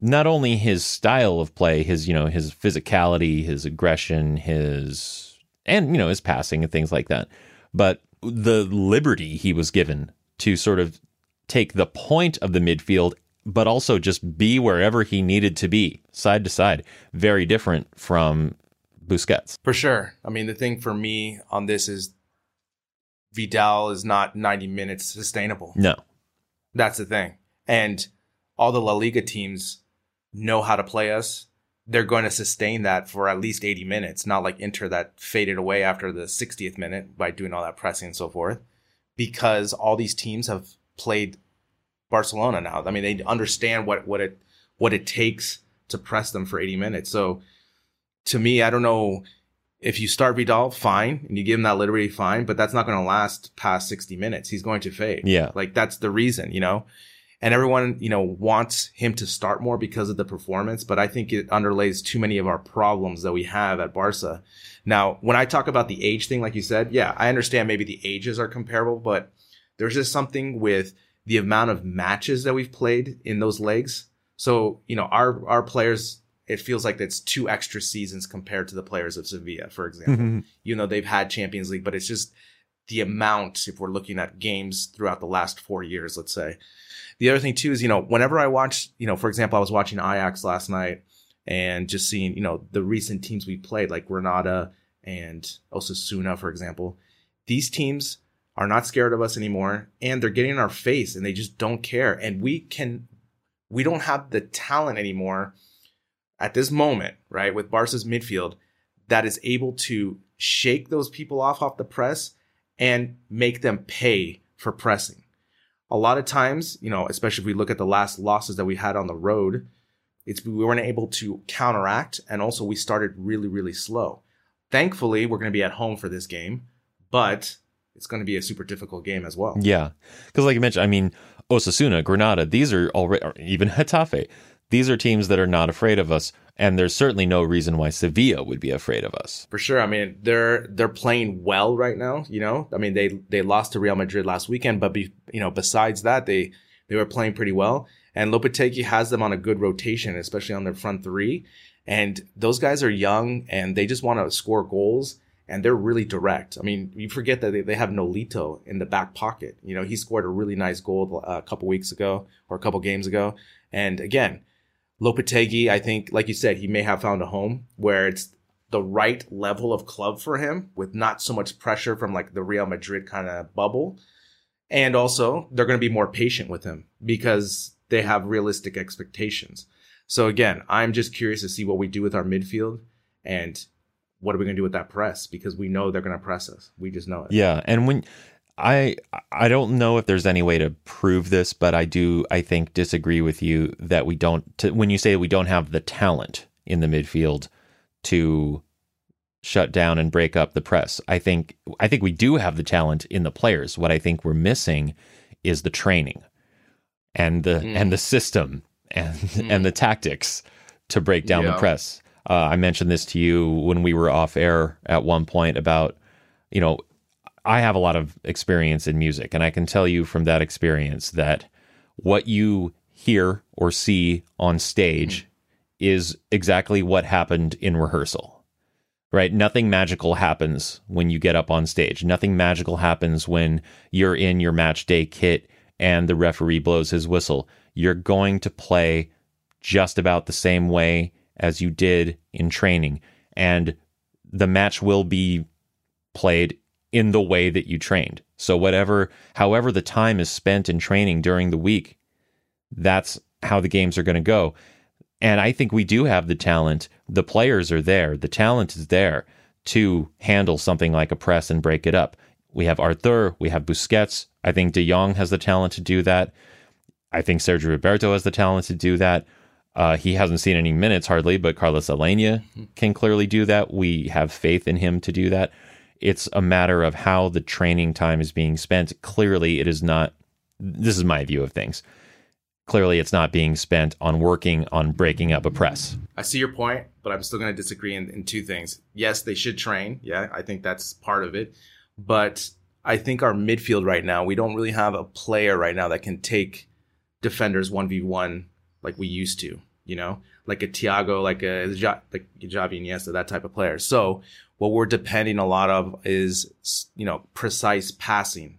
not 0.00 0.26
only 0.26 0.56
his 0.56 0.84
style 0.84 1.40
of 1.40 1.54
play, 1.54 1.82
his, 1.82 2.08
you 2.08 2.14
know, 2.14 2.26
his 2.26 2.52
physicality, 2.52 3.44
his 3.44 3.64
aggression, 3.64 4.36
his 4.36 5.38
and 5.66 5.92
you 5.92 5.98
know, 5.98 6.08
his 6.08 6.20
passing 6.20 6.62
and 6.62 6.70
things 6.70 6.92
like 6.92 7.08
that, 7.08 7.28
but 7.72 8.02
the 8.22 8.64
liberty 8.64 9.36
he 9.36 9.52
was 9.52 9.70
given 9.70 10.12
to 10.38 10.56
sort 10.56 10.78
of 10.78 11.00
take 11.48 11.72
the 11.72 11.86
point 11.86 12.38
of 12.38 12.52
the 12.52 12.58
midfield 12.58 13.14
but 13.46 13.66
also 13.66 13.98
just 13.98 14.36
be 14.36 14.58
wherever 14.58 15.02
he 15.02 15.22
needed 15.22 15.56
to 15.58 15.68
be, 15.68 16.02
side 16.12 16.44
to 16.44 16.50
side. 16.50 16.84
Very 17.12 17.46
different 17.46 17.88
from 17.98 18.54
Busquets. 19.06 19.58
For 19.62 19.72
sure. 19.72 20.14
I 20.24 20.30
mean, 20.30 20.46
the 20.46 20.54
thing 20.54 20.80
for 20.80 20.94
me 20.94 21.40
on 21.50 21.66
this 21.66 21.88
is 21.88 22.14
Vidal 23.32 23.90
is 23.90 24.04
not 24.04 24.36
90 24.36 24.66
minutes 24.68 25.06
sustainable. 25.06 25.72
No. 25.76 25.96
That's 26.74 26.98
the 26.98 27.04
thing. 27.04 27.38
And 27.66 28.06
all 28.56 28.72
the 28.72 28.80
La 28.80 28.92
Liga 28.94 29.22
teams 29.22 29.82
know 30.32 30.62
how 30.62 30.76
to 30.76 30.84
play 30.84 31.12
us. 31.12 31.46
They're 31.86 32.04
going 32.04 32.24
to 32.24 32.30
sustain 32.30 32.82
that 32.82 33.10
for 33.10 33.28
at 33.28 33.40
least 33.40 33.64
80 33.64 33.84
minutes, 33.84 34.26
not 34.26 34.42
like 34.42 34.58
Inter 34.58 34.88
that 34.88 35.20
faded 35.20 35.58
away 35.58 35.82
after 35.82 36.12
the 36.12 36.22
60th 36.22 36.78
minute 36.78 37.18
by 37.18 37.30
doing 37.30 37.52
all 37.52 37.62
that 37.62 37.76
pressing 37.76 38.06
and 38.06 38.16
so 38.16 38.28
forth. 38.28 38.60
Because 39.16 39.72
all 39.72 39.96
these 39.96 40.14
teams 40.14 40.46
have 40.46 40.68
played 40.96 41.36
Barcelona 42.10 42.60
now. 42.60 42.82
I 42.84 42.90
mean, 42.90 43.02
they 43.02 43.22
understand 43.24 43.86
what, 43.86 44.06
what 44.06 44.20
it 44.20 44.38
what 44.76 44.92
it 44.92 45.06
takes 45.06 45.60
to 45.88 45.98
press 45.98 46.32
them 46.32 46.46
for 46.46 46.58
80 46.58 46.76
minutes. 46.76 47.10
So 47.10 47.42
to 48.26 48.38
me, 48.38 48.62
I 48.62 48.70
don't 48.70 48.82
know 48.82 49.22
if 49.80 50.00
you 50.00 50.08
start 50.08 50.36
Vidal, 50.36 50.70
fine, 50.70 51.26
and 51.28 51.36
you 51.36 51.44
give 51.44 51.58
him 51.58 51.62
that 51.62 51.76
liberty, 51.76 52.08
fine, 52.08 52.44
but 52.44 52.56
that's 52.56 52.72
not 52.72 52.86
going 52.86 52.98
to 52.98 53.04
last 53.04 53.54
past 53.54 53.88
60 53.88 54.16
minutes. 54.16 54.48
He's 54.48 54.62
going 54.62 54.80
to 54.80 54.90
fade. 54.90 55.22
Yeah. 55.26 55.50
Like 55.54 55.74
that's 55.74 55.98
the 55.98 56.10
reason, 56.10 56.52
you 56.52 56.60
know? 56.60 56.86
And 57.42 57.52
everyone, 57.52 57.98
you 58.00 58.08
know, 58.08 58.22
wants 58.22 58.90
him 58.94 59.12
to 59.16 59.26
start 59.26 59.62
more 59.62 59.76
because 59.76 60.08
of 60.08 60.16
the 60.16 60.24
performance, 60.24 60.82
but 60.82 60.98
I 60.98 61.06
think 61.06 61.30
it 61.30 61.50
underlays 61.50 62.02
too 62.02 62.18
many 62.18 62.38
of 62.38 62.46
our 62.46 62.58
problems 62.58 63.22
that 63.22 63.32
we 63.32 63.42
have 63.44 63.80
at 63.80 63.92
Barca. 63.92 64.42
Now, 64.86 65.18
when 65.20 65.36
I 65.36 65.44
talk 65.44 65.68
about 65.68 65.88
the 65.88 66.02
age 66.02 66.28
thing, 66.28 66.40
like 66.40 66.54
you 66.54 66.62
said, 66.62 66.92
yeah, 66.92 67.12
I 67.18 67.28
understand 67.28 67.68
maybe 67.68 67.84
the 67.84 68.00
ages 68.02 68.38
are 68.38 68.48
comparable, 68.48 68.98
but 68.98 69.30
there's 69.76 69.92
just 69.92 70.12
something 70.12 70.58
with 70.58 70.94
the 71.26 71.36
amount 71.36 71.70
of 71.70 71.84
matches 71.84 72.44
that 72.44 72.54
we've 72.54 72.72
played 72.72 73.18
in 73.24 73.40
those 73.40 73.60
legs. 73.60 74.06
So, 74.36 74.80
you 74.86 74.96
know, 74.96 75.04
our, 75.04 75.48
our 75.48 75.62
players 75.62 76.20
it 76.46 76.60
feels 76.60 76.84
like 76.84 77.00
it's 77.00 77.20
two 77.20 77.48
extra 77.48 77.80
seasons 77.80 78.26
compared 78.26 78.68
to 78.68 78.74
the 78.74 78.82
players 78.82 79.16
of 79.16 79.26
Sevilla, 79.26 79.70
for 79.70 79.86
example. 79.86 80.16
Mm-hmm. 80.16 80.38
You 80.62 80.76
know, 80.76 80.86
they've 80.86 81.04
had 81.04 81.30
Champions 81.30 81.70
League, 81.70 81.84
but 81.84 81.94
it's 81.94 82.06
just 82.06 82.32
the 82.88 83.00
amount, 83.00 83.66
if 83.66 83.80
we're 83.80 83.90
looking 83.90 84.18
at 84.18 84.38
games 84.38 84.86
throughout 84.94 85.20
the 85.20 85.26
last 85.26 85.58
four 85.58 85.82
years, 85.82 86.16
let's 86.16 86.34
say. 86.34 86.58
The 87.18 87.30
other 87.30 87.38
thing 87.38 87.54
too 87.54 87.72
is, 87.72 87.80
you 87.80 87.88
know, 87.88 88.02
whenever 88.02 88.38
I 88.38 88.46
watch, 88.46 88.90
you 88.98 89.06
know, 89.06 89.16
for 89.16 89.28
example, 89.28 89.56
I 89.56 89.60
was 89.60 89.70
watching 89.70 89.98
Ajax 89.98 90.44
last 90.44 90.68
night 90.68 91.02
and 91.46 91.88
just 91.88 92.10
seeing, 92.10 92.34
you 92.34 92.42
know, 92.42 92.66
the 92.72 92.82
recent 92.82 93.24
teams 93.24 93.46
we 93.46 93.56
played, 93.56 93.90
like 93.90 94.06
Granada 94.06 94.72
and 95.02 95.50
Osasuna, 95.72 96.38
for 96.38 96.50
example. 96.50 96.98
These 97.46 97.70
teams 97.70 98.18
are 98.56 98.68
not 98.68 98.86
scared 98.86 99.12
of 99.12 99.20
us 99.20 99.36
anymore 99.36 99.88
and 100.00 100.22
they're 100.22 100.30
getting 100.30 100.52
in 100.52 100.58
our 100.58 100.68
face 100.68 101.16
and 101.16 101.24
they 101.24 101.32
just 101.32 101.58
don't 101.58 101.82
care. 101.82 102.12
And 102.12 102.40
we 102.40 102.60
can, 102.60 103.08
we 103.68 103.82
don't 103.82 104.02
have 104.02 104.30
the 104.30 104.40
talent 104.40 104.98
anymore 104.98 105.54
at 106.38 106.54
this 106.54 106.70
moment, 106.70 107.16
right, 107.28 107.54
with 107.54 107.70
Barca's 107.70 108.04
midfield 108.04 108.54
that 109.08 109.26
is 109.26 109.40
able 109.42 109.72
to 109.72 110.18
shake 110.36 110.88
those 110.88 111.10
people 111.10 111.40
off 111.40 111.62
off 111.62 111.76
the 111.76 111.84
press 111.84 112.32
and 112.78 113.16
make 113.30 113.62
them 113.62 113.78
pay 113.78 114.42
for 114.56 114.72
pressing. 114.72 115.22
A 115.90 115.96
lot 115.96 116.18
of 116.18 116.24
times, 116.24 116.78
you 116.80 116.90
know, 116.90 117.06
especially 117.06 117.42
if 117.42 117.46
we 117.46 117.54
look 117.54 117.70
at 117.70 117.78
the 117.78 117.86
last 117.86 118.18
losses 118.18 118.56
that 118.56 118.64
we 118.64 118.76
had 118.76 118.96
on 118.96 119.06
the 119.06 119.14
road, 119.14 119.68
it's 120.26 120.44
we 120.44 120.64
weren't 120.64 120.80
able 120.80 121.06
to 121.08 121.42
counteract 121.46 122.20
and 122.28 122.40
also 122.40 122.64
we 122.64 122.76
started 122.76 123.12
really 123.16 123.48
really 123.48 123.74
slow. 123.74 124.22
Thankfully, 124.70 125.26
we're 125.26 125.38
going 125.38 125.52
to 125.52 125.56
be 125.56 125.62
at 125.62 125.72
home 125.72 125.96
for 125.96 126.08
this 126.08 126.26
game, 126.26 126.66
but 127.10 127.58
it's 127.96 128.06
going 128.06 128.20
to 128.20 128.26
be 128.26 128.36
a 128.36 128.42
super 128.42 128.64
difficult 128.64 129.04
game 129.04 129.24
as 129.24 129.36
well. 129.36 129.56
Yeah. 129.60 129.90
Cuz 130.32 130.44
like 130.44 130.54
you 130.54 130.60
mentioned, 130.60 130.82
I 130.82 130.86
mean, 130.86 131.12
Osasuna, 131.50 132.02
Granada, 132.02 132.44
these 132.46 132.72
are 132.72 132.90
already 132.90 133.24
even 133.38 133.68
Getafe 133.70 134.26
these 134.70 134.90
are 134.90 134.96
teams 134.96 135.28
that 135.28 135.38
are 135.38 135.46
not 135.46 135.70
afraid 135.70 135.98
of 135.98 136.10
us. 136.10 136.32
And 136.56 136.78
there's 136.78 136.94
certainly 136.94 137.26
no 137.26 137.42
reason 137.42 137.78
why 137.78 137.90
Sevilla 137.90 138.42
would 138.42 138.60
be 138.60 138.70
afraid 138.70 139.04
of 139.04 139.14
us. 139.14 139.46
For 139.50 139.58
sure. 139.58 139.80
I 139.80 139.86
mean, 139.86 140.18
they're 140.22 140.66
they're 140.68 140.88
playing 140.88 141.42
well 141.42 141.76
right 141.76 141.96
now. 141.96 142.24
You 142.28 142.40
know, 142.40 142.68
I 142.72 142.78
mean, 142.78 142.94
they 142.94 143.08
they 143.28 143.42
lost 143.42 143.72
to 143.72 143.80
Real 143.80 143.96
Madrid 143.96 144.24
last 144.24 144.48
weekend, 144.48 144.80
but 144.80 144.92
be, 144.92 145.12
you 145.32 145.40
know, 145.40 145.50
besides 145.50 146.02
that, 146.02 146.26
they 146.26 146.52
they 146.88 146.96
were 146.96 147.06
playing 147.06 147.34
pretty 147.34 147.52
well. 147.52 147.88
And 148.14 148.32
Lopetegui 148.32 148.84
has 148.84 149.10
them 149.10 149.22
on 149.22 149.32
a 149.32 149.36
good 149.36 149.60
rotation, 149.60 150.16
especially 150.16 150.54
on 150.54 150.64
their 150.64 150.74
front 150.74 151.02
three. 151.02 151.44
And 151.86 152.20
those 152.36 152.58
guys 152.58 152.82
are 152.82 152.90
young 152.90 153.46
and 153.48 153.76
they 153.76 153.86
just 153.86 154.02
want 154.02 154.18
to 154.18 154.30
score 154.30 154.62
goals 154.62 155.18
and 155.48 155.64
they're 155.64 155.74
really 155.74 156.04
direct. 156.04 156.56
I 156.58 156.62
mean, 156.62 156.92
you 156.94 157.08
forget 157.08 157.40
that 157.40 157.52
they, 157.52 157.60
they 157.60 157.74
have 157.74 157.90
Nolito 157.90 158.60
in 158.66 158.78
the 158.78 158.86
back 158.86 159.14
pocket. 159.14 159.58
You 159.62 159.74
know, 159.74 159.84
he 159.84 159.96
scored 159.96 160.24
a 160.24 160.28
really 160.28 160.56
nice 160.56 160.80
goal 160.80 161.22
uh, 161.26 161.38
a 161.38 161.42
couple 161.42 161.68
weeks 161.68 161.92
ago 161.92 162.26
or 162.48 162.56
a 162.56 162.60
couple 162.60 162.80
games 162.80 163.06
ago. 163.06 163.34
And 163.72 164.00
again, 164.00 164.40
Lopetegui, 165.00 165.68
I 165.68 165.78
think, 165.78 166.10
like 166.12 166.28
you 166.28 166.34
said, 166.34 166.58
he 166.58 166.66
may 166.66 166.82
have 166.82 167.02
found 167.02 167.20
a 167.20 167.26
home 167.26 167.66
where 167.76 168.08
it's 168.08 168.34
the 168.70 168.82
right 168.82 169.24
level 169.30 169.72
of 169.72 169.86
club 169.86 170.20
for 170.20 170.38
him 170.38 170.70
with 170.74 170.94
not 170.94 171.20
so 171.20 171.34
much 171.34 171.58
pressure 171.58 171.96
from 171.96 172.14
like 172.14 172.34
the 172.34 172.42
Real 172.42 172.66
Madrid 172.66 173.06
kind 173.06 173.28
of 173.28 173.54
bubble. 173.54 173.98
And 174.70 174.96
also, 174.96 175.48
they're 175.52 175.66
going 175.66 175.78
to 175.78 175.88
be 175.88 175.92
more 175.92 176.10
patient 176.10 176.48
with 176.48 176.64
him 176.64 176.86
because 177.04 177.76
they 177.90 178.02
have 178.02 178.24
realistic 178.24 178.76
expectations. 178.76 179.66
So 180.06 180.26
again, 180.26 180.62
I'm 180.68 180.92
just 180.92 181.14
curious 181.14 181.42
to 181.42 181.48
see 181.48 181.64
what 181.64 181.78
we 181.78 181.86
do 181.86 182.02
with 182.02 182.14
our 182.14 182.24
midfield 182.24 182.80
and 183.24 183.64
what 184.24 184.34
are 184.34 184.38
we 184.38 184.44
going 184.44 184.56
to 184.56 184.60
do 184.60 184.64
with 184.64 184.72
that 184.72 184.88
press 184.88 185.26
because 185.26 185.56
we 185.56 185.68
know 185.68 185.90
they're 185.90 186.00
going 186.00 186.18
to 186.18 186.24
press 186.24 186.48
us. 186.48 186.70
We 186.78 186.90
just 186.90 187.08
know 187.08 187.24
it. 187.24 187.32
Yeah, 187.32 187.60
and 187.66 187.86
when 187.86 188.04
I 188.56 188.96
I 189.30 189.48
don't 189.48 189.78
know 189.78 189.98
if 189.98 190.06
there's 190.06 190.26
any 190.26 190.42
way 190.42 190.58
to 190.58 190.70
prove 190.84 191.30
this, 191.30 191.52
but 191.52 191.74
I 191.74 191.84
do 191.84 192.24
I 192.30 192.40
think 192.40 192.72
disagree 192.72 193.20
with 193.20 193.42
you 193.42 193.74
that 193.78 194.06
we 194.06 194.16
don't 194.16 194.56
to, 194.58 194.70
when 194.70 194.90
you 194.90 194.98
say 194.98 195.16
we 195.16 195.28
don't 195.28 195.46
have 195.46 195.72
the 195.72 195.80
talent 195.80 196.46
in 196.64 196.80
the 196.80 196.86
midfield 196.86 197.48
to 198.04 198.62
shut 199.42 199.72
down 199.72 199.98
and 199.98 200.10
break 200.10 200.36
up 200.36 200.54
the 200.54 200.60
press. 200.60 201.00
I 201.06 201.18
think 201.18 201.56
I 201.78 201.88
think 201.88 202.02
we 202.02 202.12
do 202.12 202.36
have 202.36 202.56
the 202.56 202.62
talent 202.62 203.04
in 203.06 203.24
the 203.24 203.30
players. 203.30 203.76
What 203.76 203.92
I 203.92 203.98
think 203.98 204.24
we're 204.24 204.34
missing 204.34 204.94
is 205.42 205.62
the 205.62 205.70
training 205.70 206.22
and 207.14 207.44
the 207.44 207.60
mm. 207.60 207.76
and 207.76 207.92
the 207.92 207.98
system 207.98 208.62
and 208.90 209.18
mm. 209.18 209.50
and 209.50 209.64
the 209.64 209.72
tactics 209.72 210.42
to 210.88 211.00
break 211.00 211.26
down 211.26 211.44
yeah. 211.44 211.52
the 211.52 211.58
press. 211.58 212.00
Uh, 212.28 212.48
I 212.52 212.56
mentioned 212.56 212.90
this 212.90 213.04
to 213.06 213.18
you 213.18 213.50
when 213.50 213.82
we 213.82 213.92
were 213.92 214.10
off 214.10 214.36
air 214.36 214.78
at 214.86 215.04
one 215.04 215.26
point 215.26 215.58
about 215.58 215.96
you 216.50 216.60
know 216.60 216.78
I 217.44 217.60
have 217.60 217.74
a 217.74 217.80
lot 217.80 217.96
of 217.96 218.18
experience 218.24 218.86
in 218.86 218.98
music, 218.98 219.34
and 219.34 219.42
I 219.42 219.50
can 219.50 219.66
tell 219.66 219.86
you 219.86 220.04
from 220.04 220.24
that 220.24 220.42
experience 220.42 221.10
that 221.12 221.46
what 221.96 222.26
you 222.26 222.72
hear 222.90 223.42
or 223.52 223.70
see 223.70 224.24
on 224.38 224.58
stage 224.58 225.24
mm. 225.24 225.26
is 225.78 226.16
exactly 226.30 226.82
what 226.82 227.04
happened 227.04 227.54
in 227.60 227.76
rehearsal. 227.76 228.44
Right? 229.12 229.32
Nothing 229.32 229.70
magical 229.70 230.14
happens 230.14 230.80
when 230.88 231.08
you 231.08 231.20
get 231.20 231.36
up 231.36 231.48
on 231.48 231.66
stage. 231.66 232.02
Nothing 232.02 232.36
magical 232.36 232.78
happens 232.78 233.28
when 233.28 233.62
you're 233.92 234.16
in 234.16 234.40
your 234.40 234.50
match 234.50 234.86
day 234.86 235.06
kit 235.06 235.48
and 235.78 236.08
the 236.08 236.16
referee 236.16 236.58
blows 236.58 236.90
his 236.90 237.06
whistle. 237.06 237.48
You're 237.74 237.94
going 237.94 238.40
to 238.40 238.50
play 238.50 239.10
just 239.60 239.98
about 239.98 240.26
the 240.26 240.32
same 240.32 240.68
way 240.68 241.12
as 241.36 241.60
you 241.60 241.70
did 241.70 242.18
in 242.32 242.50
training. 242.50 243.00
And 243.36 243.76
the 244.32 244.46
match 244.46 244.82
will 244.82 245.04
be 245.04 245.44
played 246.14 246.58
in 246.92 247.10
the 247.10 247.20
way 247.20 247.50
that 247.50 247.66
you 247.66 247.78
trained. 247.78 248.22
So 248.36 248.56
whatever 248.56 249.10
however 249.34 249.72
the 249.72 249.82
time 249.82 250.20
is 250.20 250.30
spent 250.30 250.68
in 250.68 250.78
training 250.78 251.22
during 251.22 251.50
the 251.50 251.58
week, 251.58 251.98
that's 252.70 253.20
how 253.42 253.60
the 253.60 253.68
games 253.68 253.98
are 253.98 254.02
going 254.02 254.14
to 254.14 254.20
go. 254.20 254.54
And 255.20 255.40
I 255.40 255.52
think 255.52 255.72
we 255.72 255.84
do 255.84 256.04
have 256.04 256.26
the 256.26 256.34
talent. 256.34 256.88
The 257.08 257.22
players 257.22 257.72
are 257.72 257.82
there. 257.82 258.16
The 258.16 258.28
talent 258.28 258.76
is 258.76 258.88
there 258.88 259.24
to 259.66 260.10
handle 260.20 260.58
something 260.58 260.92
like 260.92 261.10
a 261.10 261.16
press 261.16 261.50
and 261.50 261.62
break 261.62 261.86
it 261.86 261.94
up. 261.94 262.16
We 262.52 262.66
have 262.66 262.78
Arthur, 262.78 263.34
we 263.38 263.48
have 263.48 263.66
Busquets. 263.66 264.26
I 264.44 264.52
think 264.52 264.72
De 264.72 264.86
Jong 264.86 265.14
has 265.14 265.30
the 265.30 265.38
talent 265.38 265.72
to 265.74 265.80
do 265.80 266.02
that. 266.02 266.32
I 267.10 267.22
think 267.22 267.40
Sergio 267.40 267.68
Roberto 267.68 268.12
has 268.12 268.24
the 268.24 268.30
talent 268.30 268.66
to 268.66 268.74
do 268.74 268.96
that. 268.98 269.26
Uh, 269.76 269.96
he 269.96 270.14
hasn't 270.14 270.40
seen 270.40 270.56
any 270.56 270.72
minutes 270.72 271.06
hardly, 271.06 271.36
but 271.36 271.56
Carlos 271.56 271.88
Aleñá 271.88 272.42
can 272.76 272.94
clearly 272.94 273.26
do 273.26 273.44
that. 273.44 273.72
We 273.72 274.08
have 274.08 274.30
faith 274.32 274.68
in 274.68 274.76
him 274.76 275.00
to 275.00 275.12
do 275.12 275.28
that. 275.30 275.52
It's 276.00 276.28
a 276.32 276.42
matter 276.42 276.82
of 276.82 276.94
how 276.94 277.28
the 277.28 277.40
training 277.40 277.94
time 277.94 278.20
is 278.20 278.30
being 278.30 278.56
spent. 278.56 278.92
Clearly, 279.02 279.60
it 279.60 279.66
is 279.66 279.82
not. 279.82 280.14
This 280.60 280.96
is 280.96 281.04
my 281.04 281.24
view 281.24 281.42
of 281.42 281.52
things. 281.52 281.82
Clearly, 282.66 282.98
it's 282.98 283.12
not 283.12 283.32
being 283.32 283.56
spent 283.56 283.96
on 284.00 284.20
working 284.20 284.66
on 284.70 284.92
breaking 284.92 285.32
up 285.32 285.44
a 285.44 285.50
press. 285.50 285.98
I 286.16 286.22
see 286.22 286.38
your 286.38 286.52
point, 286.52 286.86
but 287.02 287.12
I'm 287.12 287.22
still 287.22 287.38
going 287.38 287.54
to 287.54 287.56
disagree 287.56 287.94
in, 287.94 288.08
in 288.10 288.24
two 288.24 288.42
things. 288.42 288.80
Yes, 288.94 289.22
they 289.22 289.34
should 289.34 289.58
train. 289.58 290.00
Yeah, 290.02 290.28
I 290.32 290.42
think 290.42 290.62
that's 290.62 290.92
part 290.92 291.24
of 291.24 291.34
it. 291.34 291.54
But 291.98 292.50
I 292.84 292.96
think 292.96 293.22
our 293.22 293.34
midfield 293.34 293.84
right 293.84 294.04
now, 294.04 294.24
we 294.24 294.34
don't 294.34 294.54
really 294.54 294.70
have 294.70 294.94
a 294.94 295.04
player 295.04 295.58
right 295.58 295.76
now 295.76 295.88
that 295.88 296.02
can 296.02 296.20
take 296.20 296.68
defenders 297.22 297.70
1v1 297.70 298.44
like 298.84 298.96
we 298.98 299.08
used 299.08 299.40
to, 299.40 299.60
you 299.84 299.96
know, 299.96 300.20
like 300.46 300.62
a 300.62 300.68
Thiago, 300.68 301.22
like 301.22 301.42
a 301.42 301.66
like 302.12 302.26
Xavi 302.40 302.80
Iniesta, 302.80 303.12
that 303.12 303.26
type 303.26 303.44
of 303.44 303.54
player. 303.54 303.78
So 303.78 304.22
what 304.58 304.70
we're 304.70 304.86
depending 304.86 305.38
a 305.38 305.46
lot 305.46 305.70
of 305.70 305.98
is, 306.04 306.52
you 306.94 307.04
know, 307.04 307.26
precise 307.34 307.90
passing 307.90 308.58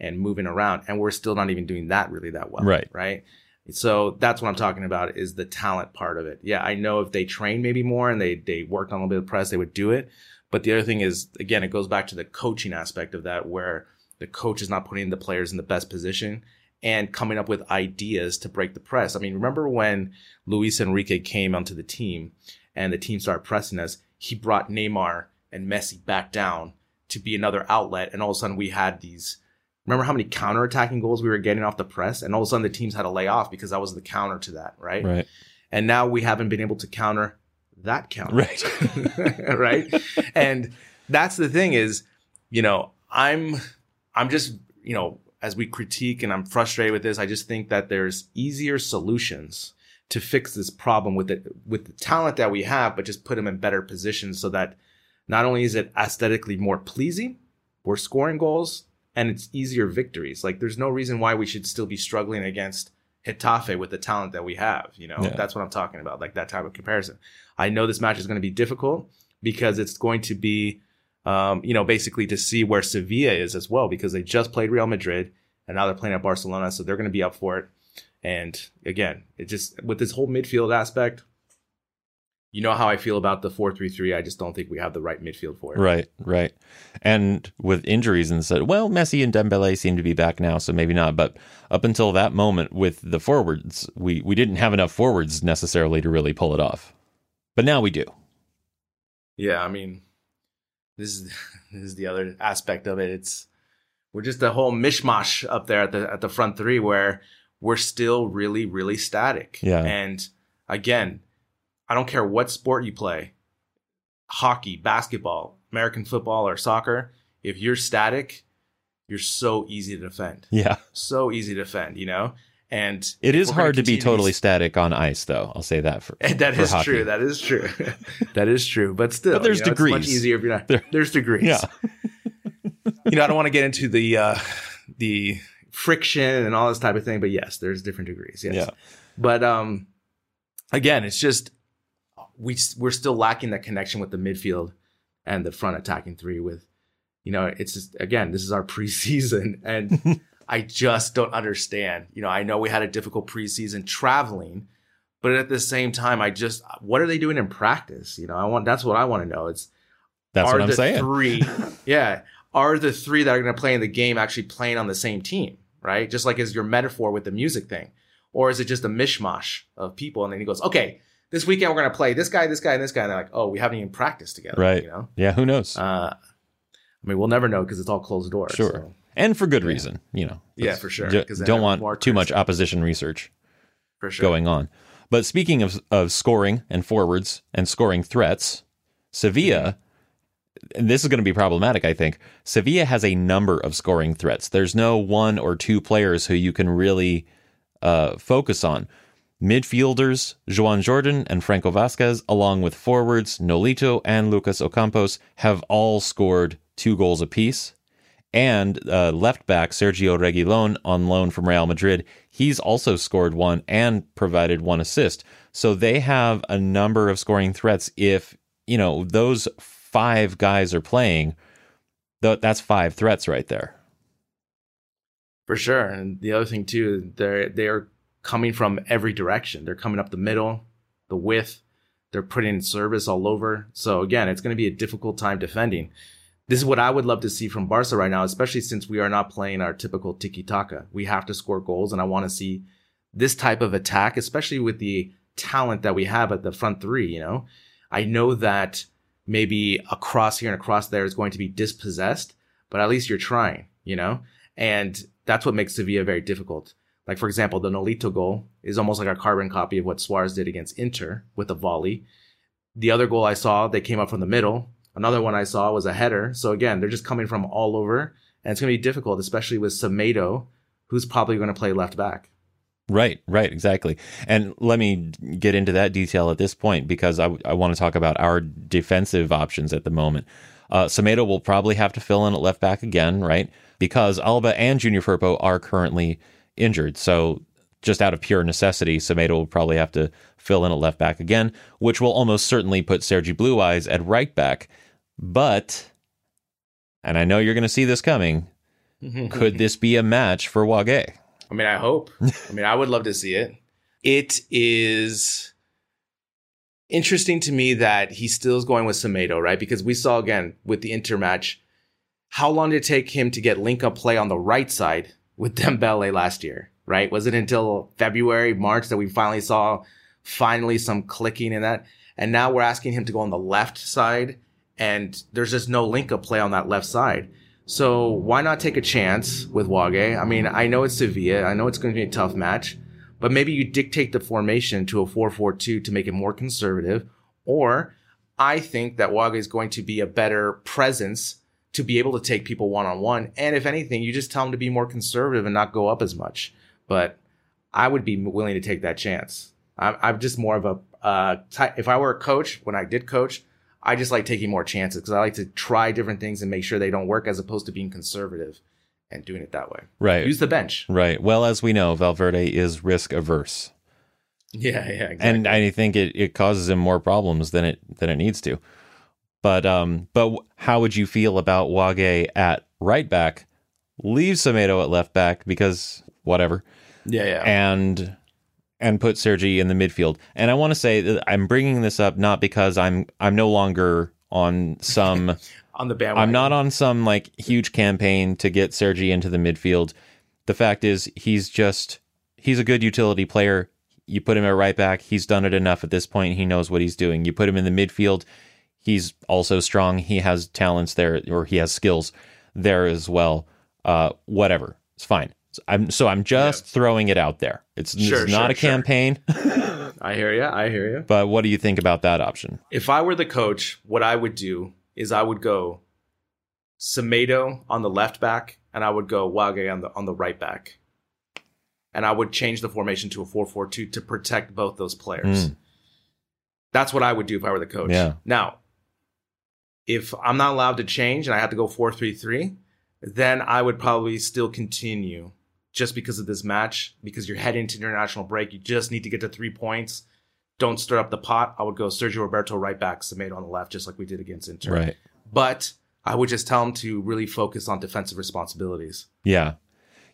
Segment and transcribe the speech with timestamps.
[0.00, 0.82] and moving around.
[0.88, 2.64] And we're still not even doing that really that well.
[2.64, 2.88] Right.
[2.92, 3.24] Right.
[3.70, 6.40] So that's what I'm talking about is the talent part of it.
[6.42, 6.62] Yeah.
[6.62, 9.24] I know if they train maybe more and they, they worked on a little bit
[9.24, 10.08] of press, they would do it.
[10.50, 13.48] But the other thing is, again, it goes back to the coaching aspect of that
[13.48, 13.86] where
[14.18, 16.44] the coach is not putting the players in the best position
[16.86, 19.16] and coming up with ideas to break the press.
[19.16, 20.12] I mean, remember when
[20.46, 22.30] Luis Enrique came onto the team
[22.76, 26.74] and the team started pressing us, he brought Neymar and Messi back down
[27.08, 28.10] to be another outlet.
[28.12, 29.38] And all of a sudden we had these,
[29.84, 32.22] remember how many counterattacking goals we were getting off the press?
[32.22, 34.00] And all of a sudden the teams had to lay off because that was the
[34.00, 35.04] counter to that, right?
[35.04, 35.26] Right.
[35.72, 37.36] And now we haven't been able to counter
[37.82, 38.36] that counter.
[38.36, 38.62] Right.
[39.58, 39.92] right.
[40.36, 40.72] And
[41.08, 42.04] that's the thing is,
[42.48, 43.56] you know, I'm,
[44.14, 47.68] I'm just, you know, as we critique and I'm frustrated with this, I just think
[47.68, 49.74] that there's easier solutions
[50.08, 53.36] to fix this problem with it, with the talent that we have, but just put
[53.36, 54.76] them in better positions so that
[55.28, 57.38] not only is it aesthetically more pleasing,
[57.84, 60.42] we're scoring goals and it's easier victories.
[60.42, 62.90] Like there's no reason why we should still be struggling against
[63.24, 64.90] Getafe with the talent that we have.
[64.96, 65.36] You know, yeah.
[65.36, 66.20] that's what I'm talking about.
[66.20, 67.20] Like that type of comparison.
[67.56, 69.08] I know this match is going to be difficult
[69.44, 70.80] because it's going to be,
[71.26, 74.70] um, you know, basically to see where Sevilla is as well because they just played
[74.70, 75.32] Real Madrid
[75.66, 77.68] and now they're playing at Barcelona, so they're going to be up for it.
[78.22, 81.24] And again, it just with this whole midfield aspect,
[82.52, 84.16] you know how I feel about the 4-3-3.
[84.16, 85.78] I just don't think we have the right midfield for it.
[85.78, 86.52] Right, right.
[87.02, 90.72] And with injuries and said, well, Messi and Dembele seem to be back now, so
[90.72, 91.16] maybe not.
[91.16, 91.36] But
[91.70, 96.08] up until that moment with the forwards, we we didn't have enough forwards necessarily to
[96.08, 96.94] really pull it off.
[97.56, 98.04] But now we do.
[99.36, 100.02] Yeah, I mean,
[100.96, 101.24] this is
[101.72, 103.10] this is the other aspect of it.
[103.10, 103.46] It's
[104.12, 107.22] we're just a whole mishmash up there at the at the front three where
[107.60, 109.58] we're still really really static.
[109.62, 109.82] Yeah.
[109.82, 110.26] And
[110.68, 111.20] again,
[111.88, 113.32] I don't care what sport you play
[114.28, 117.12] hockey, basketball, American football, or soccer.
[117.42, 118.44] If you're static,
[119.08, 120.46] you're so easy to defend.
[120.50, 120.76] Yeah.
[120.92, 122.34] So easy to defend, you know?
[122.70, 125.52] And It is hard to be totally static on ice, though.
[125.54, 126.84] I'll say that for And that for is hockey.
[126.84, 127.04] true.
[127.04, 127.68] That is true.
[128.34, 128.92] that is true.
[128.92, 130.66] But still, But there's you know, It's much easier if you're not.
[130.66, 131.44] There- There's degrees.
[131.44, 131.60] Yeah.
[133.04, 134.38] you know, I don't want to get into the uh,
[134.98, 135.38] the
[135.70, 138.42] friction and all this type of thing, but yes, there's different degrees.
[138.44, 138.54] Yes.
[138.54, 138.70] Yeah.
[139.18, 139.86] But um,
[140.72, 141.50] again, it's just
[142.38, 144.72] we we're still lacking that connection with the midfield
[145.24, 146.40] and the front attacking three.
[146.40, 146.64] With
[147.24, 152.06] you know, it's just again, this is our preseason, and I just don't understand.
[152.12, 154.68] You know, I know we had a difficult preseason traveling.
[155.22, 158.16] But at the same time, I just what are they doing in practice?
[158.18, 159.48] You know, I want that's what I want to know.
[159.48, 159.68] It's
[160.34, 160.98] That's are what I'm the saying.
[160.98, 161.42] Three,
[161.86, 162.20] yeah,
[162.54, 164.94] are the three that are going to play in the game actually playing on the
[164.94, 166.08] same team, right?
[166.08, 167.90] Just like as your metaphor with the music thing,
[168.32, 170.22] or is it just a mishmash of people?
[170.22, 171.00] And then he goes, okay,
[171.30, 173.02] this weekend we're going to play this guy, this guy, and this guy.
[173.04, 174.82] And they're like, oh, we haven't even practiced together, Right.
[174.84, 175.76] You know, Yeah, who knows?
[175.76, 178.52] uh, I mean, we'll never know because it's all closed doors.
[178.54, 178.70] sure.
[178.70, 178.94] so.
[179.16, 180.40] And for good reason, you know.
[180.56, 183.32] Yeah, for sure, ju- 'cause then don't want too much opposition research
[183.98, 184.22] for sure.
[184.22, 184.68] going on.
[185.10, 188.62] But speaking of of scoring and forwards and scoring threats,
[189.12, 189.78] Sevilla
[190.74, 192.18] and this is going to be problematic, I think.
[192.42, 194.48] Sevilla has a number of scoring threats.
[194.48, 197.26] There's no one or two players who you can really
[197.82, 198.88] uh, focus on.
[199.40, 206.00] Midfielders, Joan Jordan and Franco Vasquez, along with forwards, Nolito and Lucas Ocampos, have all
[206.00, 207.74] scored two goals apiece.
[208.32, 213.62] And uh, left back Sergio Reguilon on loan from Real Madrid, he's also scored one
[213.66, 215.24] and provided one assist.
[215.52, 217.90] So they have a number of scoring threats.
[217.96, 221.34] If you know those five guys are playing,
[222.20, 223.74] th- that's five threats right there.
[225.46, 225.86] For sure.
[225.86, 227.88] And the other thing too, they're they're
[228.22, 229.64] coming from every direction.
[229.64, 230.64] They're coming up the middle,
[231.08, 231.62] the width.
[232.12, 233.68] They're putting service all over.
[233.72, 235.90] So again, it's going to be a difficult time defending.
[236.48, 239.00] This is what I would love to see from Barca right now, especially since we
[239.00, 240.86] are not playing our typical tiki taka.
[240.92, 242.62] We have to score goals, and I want to see
[243.12, 247.12] this type of attack, especially with the talent that we have at the front three.
[247.12, 247.46] You know,
[247.90, 248.84] I know that
[249.26, 252.34] maybe a cross here and a cross there is going to be dispossessed,
[252.70, 253.66] but at least you're trying.
[253.82, 254.20] You know,
[254.56, 256.74] and that's what makes Sevilla very difficult.
[257.08, 260.34] Like, for example, the Nolito goal is almost like a carbon copy of what Suarez
[260.34, 262.04] did against Inter with a volley.
[262.74, 264.70] The other goal I saw, they came up from the middle.
[264.96, 266.32] Another one I saw was a header.
[266.34, 269.58] So again, they're just coming from all over, and it's going to be difficult, especially
[269.58, 270.46] with Semedo,
[270.88, 272.30] who's probably going to play left back.
[272.88, 273.98] Right, right, exactly.
[274.28, 277.78] And let me get into that detail at this point because I, I want to
[277.78, 280.26] talk about our defensive options at the moment.
[280.70, 283.50] Uh, will probably have to fill in at left back again, right?
[283.78, 286.18] Because Alba and Junior Firpo are currently
[286.56, 286.96] injured.
[286.96, 287.42] So
[287.82, 291.20] just out of pure necessity, Semedo will probably have to fill in at left back
[291.20, 294.68] again, which will almost certainly put Sergi Blue Eyes at right back.
[295.18, 295.90] But,
[297.02, 298.48] and I know you're going to see this coming,
[299.30, 301.14] could this be a match for Wagué?
[301.50, 302.10] I mean, I hope.
[302.20, 303.54] I mean, I would love to see it.
[304.02, 305.54] It is
[306.88, 309.58] interesting to me that he still is going with Semedo, right?
[309.58, 311.60] Because we saw again with the Inter match,
[312.28, 315.14] how long did it take him to get link up play on the right side
[315.36, 317.10] with Dembele last year, right?
[317.10, 319.82] Was it until February, March that we finally saw
[320.22, 321.86] finally some clicking in that?
[322.16, 324.38] And now we're asking him to go on the left side,
[324.78, 327.30] and there's just no link up play on that left side.
[327.64, 330.20] So why not take a chance with Wagué?
[330.20, 331.42] I mean, I know it's Sevilla.
[331.42, 332.78] I know it's going to be a tough match,
[333.18, 337.08] but maybe you dictate the formation to a 4-4-2 to make it more conservative.
[337.44, 337.94] Or
[338.38, 341.36] I think that Wagué is going to be a better presence
[341.72, 343.32] to be able to take people one-on-one.
[343.36, 346.02] And if anything, you just tell him to be more conservative and not go up
[346.02, 346.54] as much.
[346.86, 347.18] But
[347.72, 349.52] I would be willing to take that chance.
[349.78, 351.36] I'm, just more of a, uh,
[351.76, 353.42] if I were a coach, when I did coach,
[353.86, 356.64] I just like taking more chances because I like to try different things and make
[356.64, 358.60] sure they don't work as opposed to being conservative
[359.10, 359.84] and doing it that way.
[360.00, 360.26] Right.
[360.26, 360.84] Use the bench.
[360.88, 361.22] Right.
[361.22, 363.70] Well, as we know, Valverde is risk averse,
[364.52, 365.28] Yeah, yeah, exactly.
[365.28, 368.58] and I think it, it causes him more problems than it than it needs to.
[369.42, 373.46] But um, but how would you feel about Wagué at right back?
[374.02, 376.64] Leave Semedo at left back because whatever,
[377.04, 377.42] yeah, yeah.
[377.44, 378.16] and
[378.80, 380.16] and put Sergi in the midfield.
[380.34, 383.50] And I want to say that I'm bringing this up not because I'm I'm no
[383.50, 385.36] longer on some.
[385.74, 386.22] on the bandwagon.
[386.22, 389.92] I'm not on some like huge campaign to get Sergi into the midfield.
[390.46, 392.00] The fact is, he's just
[392.36, 393.70] he's a good utility player.
[394.06, 396.36] You put him at right back, he's done it enough at this point.
[396.36, 397.24] He knows what he's doing.
[397.24, 398.24] You put him in the midfield,
[398.78, 399.98] he's also strong.
[399.98, 402.12] He has talents there, or he has skills
[402.54, 403.48] there as well.
[403.84, 405.32] Uh, whatever, it's fine.
[405.68, 407.62] I'm so I'm just throwing it out there.
[407.76, 408.54] It's, it's not sure, a sure.
[408.54, 409.18] campaign,
[410.00, 410.44] I hear you.
[410.44, 411.00] I hear you.
[411.06, 412.58] but what do you think about that option?
[412.70, 415.80] If I were the coach, what I would do is I would go
[416.80, 420.38] Semedo on the left back and I would go Wagué on the on the right
[420.38, 420.78] back.
[421.94, 425.48] and I would change the formation to a 4-4-2 to protect both those players.
[425.48, 425.56] Mm.
[426.72, 427.90] That's what I would do if I were the coach.
[427.90, 428.14] Yeah.
[428.26, 428.56] Now,
[429.86, 432.54] if I'm not allowed to change and I have to go 4-3-3,
[433.00, 435.30] then I would probably still continue
[435.76, 438.52] just because of this match because you're heading to international break.
[438.52, 440.02] You just need to get to 3 points.
[440.58, 441.54] Don't stir up the pot.
[441.58, 444.18] I would go Sergio Roberto right back, Semedo on the left just like we did
[444.18, 444.72] against Inter.
[444.72, 444.96] Right.
[445.30, 449.06] But I would just tell him to really focus on defensive responsibilities.
[449.22, 449.54] Yeah.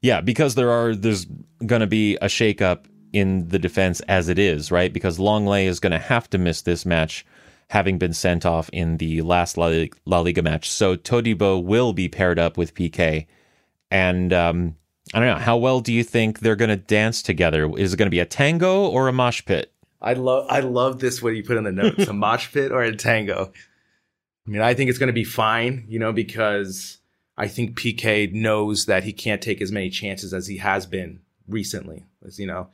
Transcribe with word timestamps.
Yeah, 0.00 0.20
because 0.20 0.56
there 0.56 0.70
are 0.70 0.96
there's 0.96 1.26
going 1.64 1.80
to 1.80 1.86
be 1.86 2.16
a 2.16 2.26
shakeup 2.26 2.86
in 3.12 3.46
the 3.48 3.58
defense 3.60 4.00
as 4.08 4.28
it 4.28 4.40
is, 4.40 4.72
right? 4.72 4.92
Because 4.92 5.18
Lenglet 5.18 5.66
is 5.66 5.78
going 5.78 5.92
to 5.92 5.98
have 5.98 6.28
to 6.30 6.38
miss 6.38 6.62
this 6.62 6.84
match 6.84 7.24
having 7.68 7.98
been 7.98 8.12
sent 8.12 8.44
off 8.44 8.68
in 8.72 8.96
the 8.96 9.22
last 9.22 9.56
La, 9.56 9.84
La 10.06 10.20
Liga 10.20 10.42
match. 10.42 10.68
So 10.68 10.96
Todibo 10.96 11.62
will 11.62 11.92
be 11.92 12.08
paired 12.08 12.40
up 12.40 12.58
with 12.58 12.74
PK. 12.74 13.26
And 13.92 14.32
um, 14.32 14.74
I 15.14 15.18
don't 15.18 15.28
know, 15.28 15.36
how 15.42 15.56
well 15.56 15.80
do 15.80 15.92
you 15.92 16.04
think 16.04 16.40
they're 16.40 16.56
going 16.56 16.68
to 16.70 16.76
dance 16.76 17.22
together? 17.22 17.70
Is 17.76 17.92
it 17.92 17.96
going 17.96 18.06
to 18.06 18.10
be 18.10 18.20
a 18.20 18.24
tango 18.24 18.86
or 18.86 19.08
a 19.08 19.12
mosh 19.12 19.44
pit? 19.44 19.72
I 20.00 20.14
love 20.14 20.46
I 20.48 20.60
love 20.60 20.98
this 21.00 21.22
what 21.22 21.30
you 21.34 21.44
put 21.44 21.56
in 21.56 21.64
the 21.64 21.72
notes, 21.72 22.06
a 22.08 22.12
mosh 22.12 22.52
pit 22.52 22.72
or 22.72 22.82
a 22.82 22.94
tango. 22.96 23.52
I 24.46 24.50
mean, 24.50 24.62
I 24.62 24.74
think 24.74 24.90
it's 24.90 24.98
going 24.98 25.08
to 25.08 25.12
be 25.12 25.24
fine, 25.24 25.84
you 25.88 25.98
know, 25.98 26.12
because 26.12 26.98
I 27.36 27.46
think 27.48 27.78
PK 27.78 28.32
knows 28.32 28.86
that 28.86 29.04
he 29.04 29.12
can't 29.12 29.40
take 29.42 29.60
as 29.60 29.70
many 29.70 29.90
chances 29.90 30.32
as 30.34 30.46
he 30.48 30.56
has 30.58 30.86
been 30.86 31.20
recently. 31.46 32.04
As 32.26 32.38
you 32.40 32.46
know, 32.46 32.68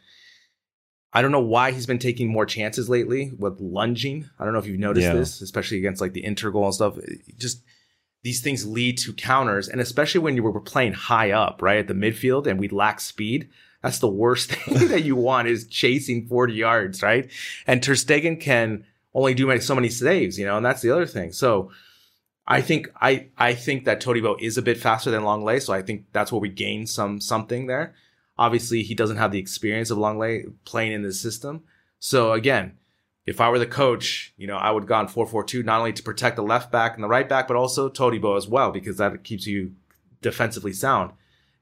I 1.13 1.21
don't 1.23 1.33
know 1.33 1.41
why 1.41 1.73
he's 1.73 1.87
been 1.87 1.99
taking 1.99 2.29
more 2.29 2.47
chances 2.47 2.89
lately 2.89 3.33
with 3.39 3.61
lunging. 3.61 4.29
I 4.39 4.45
don't 4.45 4.53
know 4.55 4.59
if 4.61 4.67
you've 4.67 4.79
noticed 4.79 5.07
Yeah. 5.07 5.15
this, 5.15 5.41
especially 5.43 5.79
against 5.79 6.01
like 6.01 6.13
the 6.13 6.25
Inter 6.25 6.51
goal 6.51 6.65
and 6.67 6.75
stuff. 6.75 6.97
It 6.99 7.39
Just 7.39 7.63
these 8.23 8.41
things 8.41 8.67
lead 8.67 8.99
to 8.99 9.13
counters, 9.13 9.69
and 9.69 9.81
especially 9.81 10.21
when 10.21 10.37
you 10.37 10.43
were 10.43 10.61
playing 10.61 10.93
high 10.93 11.31
up, 11.31 11.63
right 11.63 11.79
at 11.79 11.87
the 11.87 11.95
midfield, 11.95 12.47
and 12.47 12.59
we 12.59 12.69
lack 12.69 13.01
speed. 13.01 13.49
That's 13.83 14.01
the 14.01 14.09
worst 14.09 14.51
thing 14.53 14.89
that 14.89 15.05
you 15.05 15.17
want 15.17 15.49
is 15.49 15.67
chasing 15.67 16.27
40 16.27 16.53
yards, 16.53 17.03
right? 17.03 17.31
And 17.67 17.83
Ter 17.83 17.93
Stegen 17.93 18.41
can 18.41 18.85
only 19.15 19.35
do 19.35 19.59
so 19.61 19.75
many 19.75 19.89
saves, 19.89 20.39
you 20.39 20.47
know, 20.47 20.57
and 20.57 20.67
that's 20.67 20.83
the 20.83 20.91
other 20.91 21.07
thing. 21.07 21.33
So 21.33 21.71
I 22.47 22.63
think 22.63 22.89
I 23.01 23.29
I 23.37 23.55
think 23.55 23.85
that 23.85 24.03
Todibo 24.03 24.41
is 24.41 24.57
a 24.57 24.63
bit 24.63 24.79
faster 24.79 25.11
than 25.11 25.23
Lenglet, 25.23 25.63
so 25.63 25.73
I 25.73 25.83
think 25.83 26.07
that's 26.13 26.33
where 26.33 26.41
we 26.41 26.49
gain 26.49 26.87
some 26.87 27.21
something 27.21 27.67
there. 27.67 27.95
Obviously, 28.39 28.83
he 28.83 28.95
doesn't 28.95 29.17
have 29.19 29.33
the 29.33 29.39
experience 29.39 29.91
of 29.91 29.99
Lenglet 29.99 30.47
playing 30.65 30.93
in 30.93 31.03
this 31.03 31.21
system. 31.21 31.65
So 31.99 32.33
again, 32.33 32.79
if 33.29 33.41
I 33.41 33.51
were 33.51 33.59
the 33.59 33.67
coach, 33.67 34.33
you 34.37 34.47
know, 34.47 34.57
I 34.57 34.71
would 34.71 34.85
have 34.85 34.89
gone 34.89 35.09
4-4-2 35.09 35.65
not 35.65 35.81
only 35.81 35.93
to 35.93 36.03
protect 36.03 36.37
the 36.37 36.43
left 36.43 36.73
back 36.73 36.95
and 36.95 37.05
the 37.05 37.09
right 37.09 37.29
back, 37.29 37.47
but 37.47 37.57
also 37.57 37.89
Todibo 37.89 38.37
as 38.37 38.49
well, 38.49 38.71
because 38.71 38.97
that 38.97 39.23
keeps 39.23 39.47
you 39.47 39.73
defensively 40.23 40.73
sound. 40.73 41.13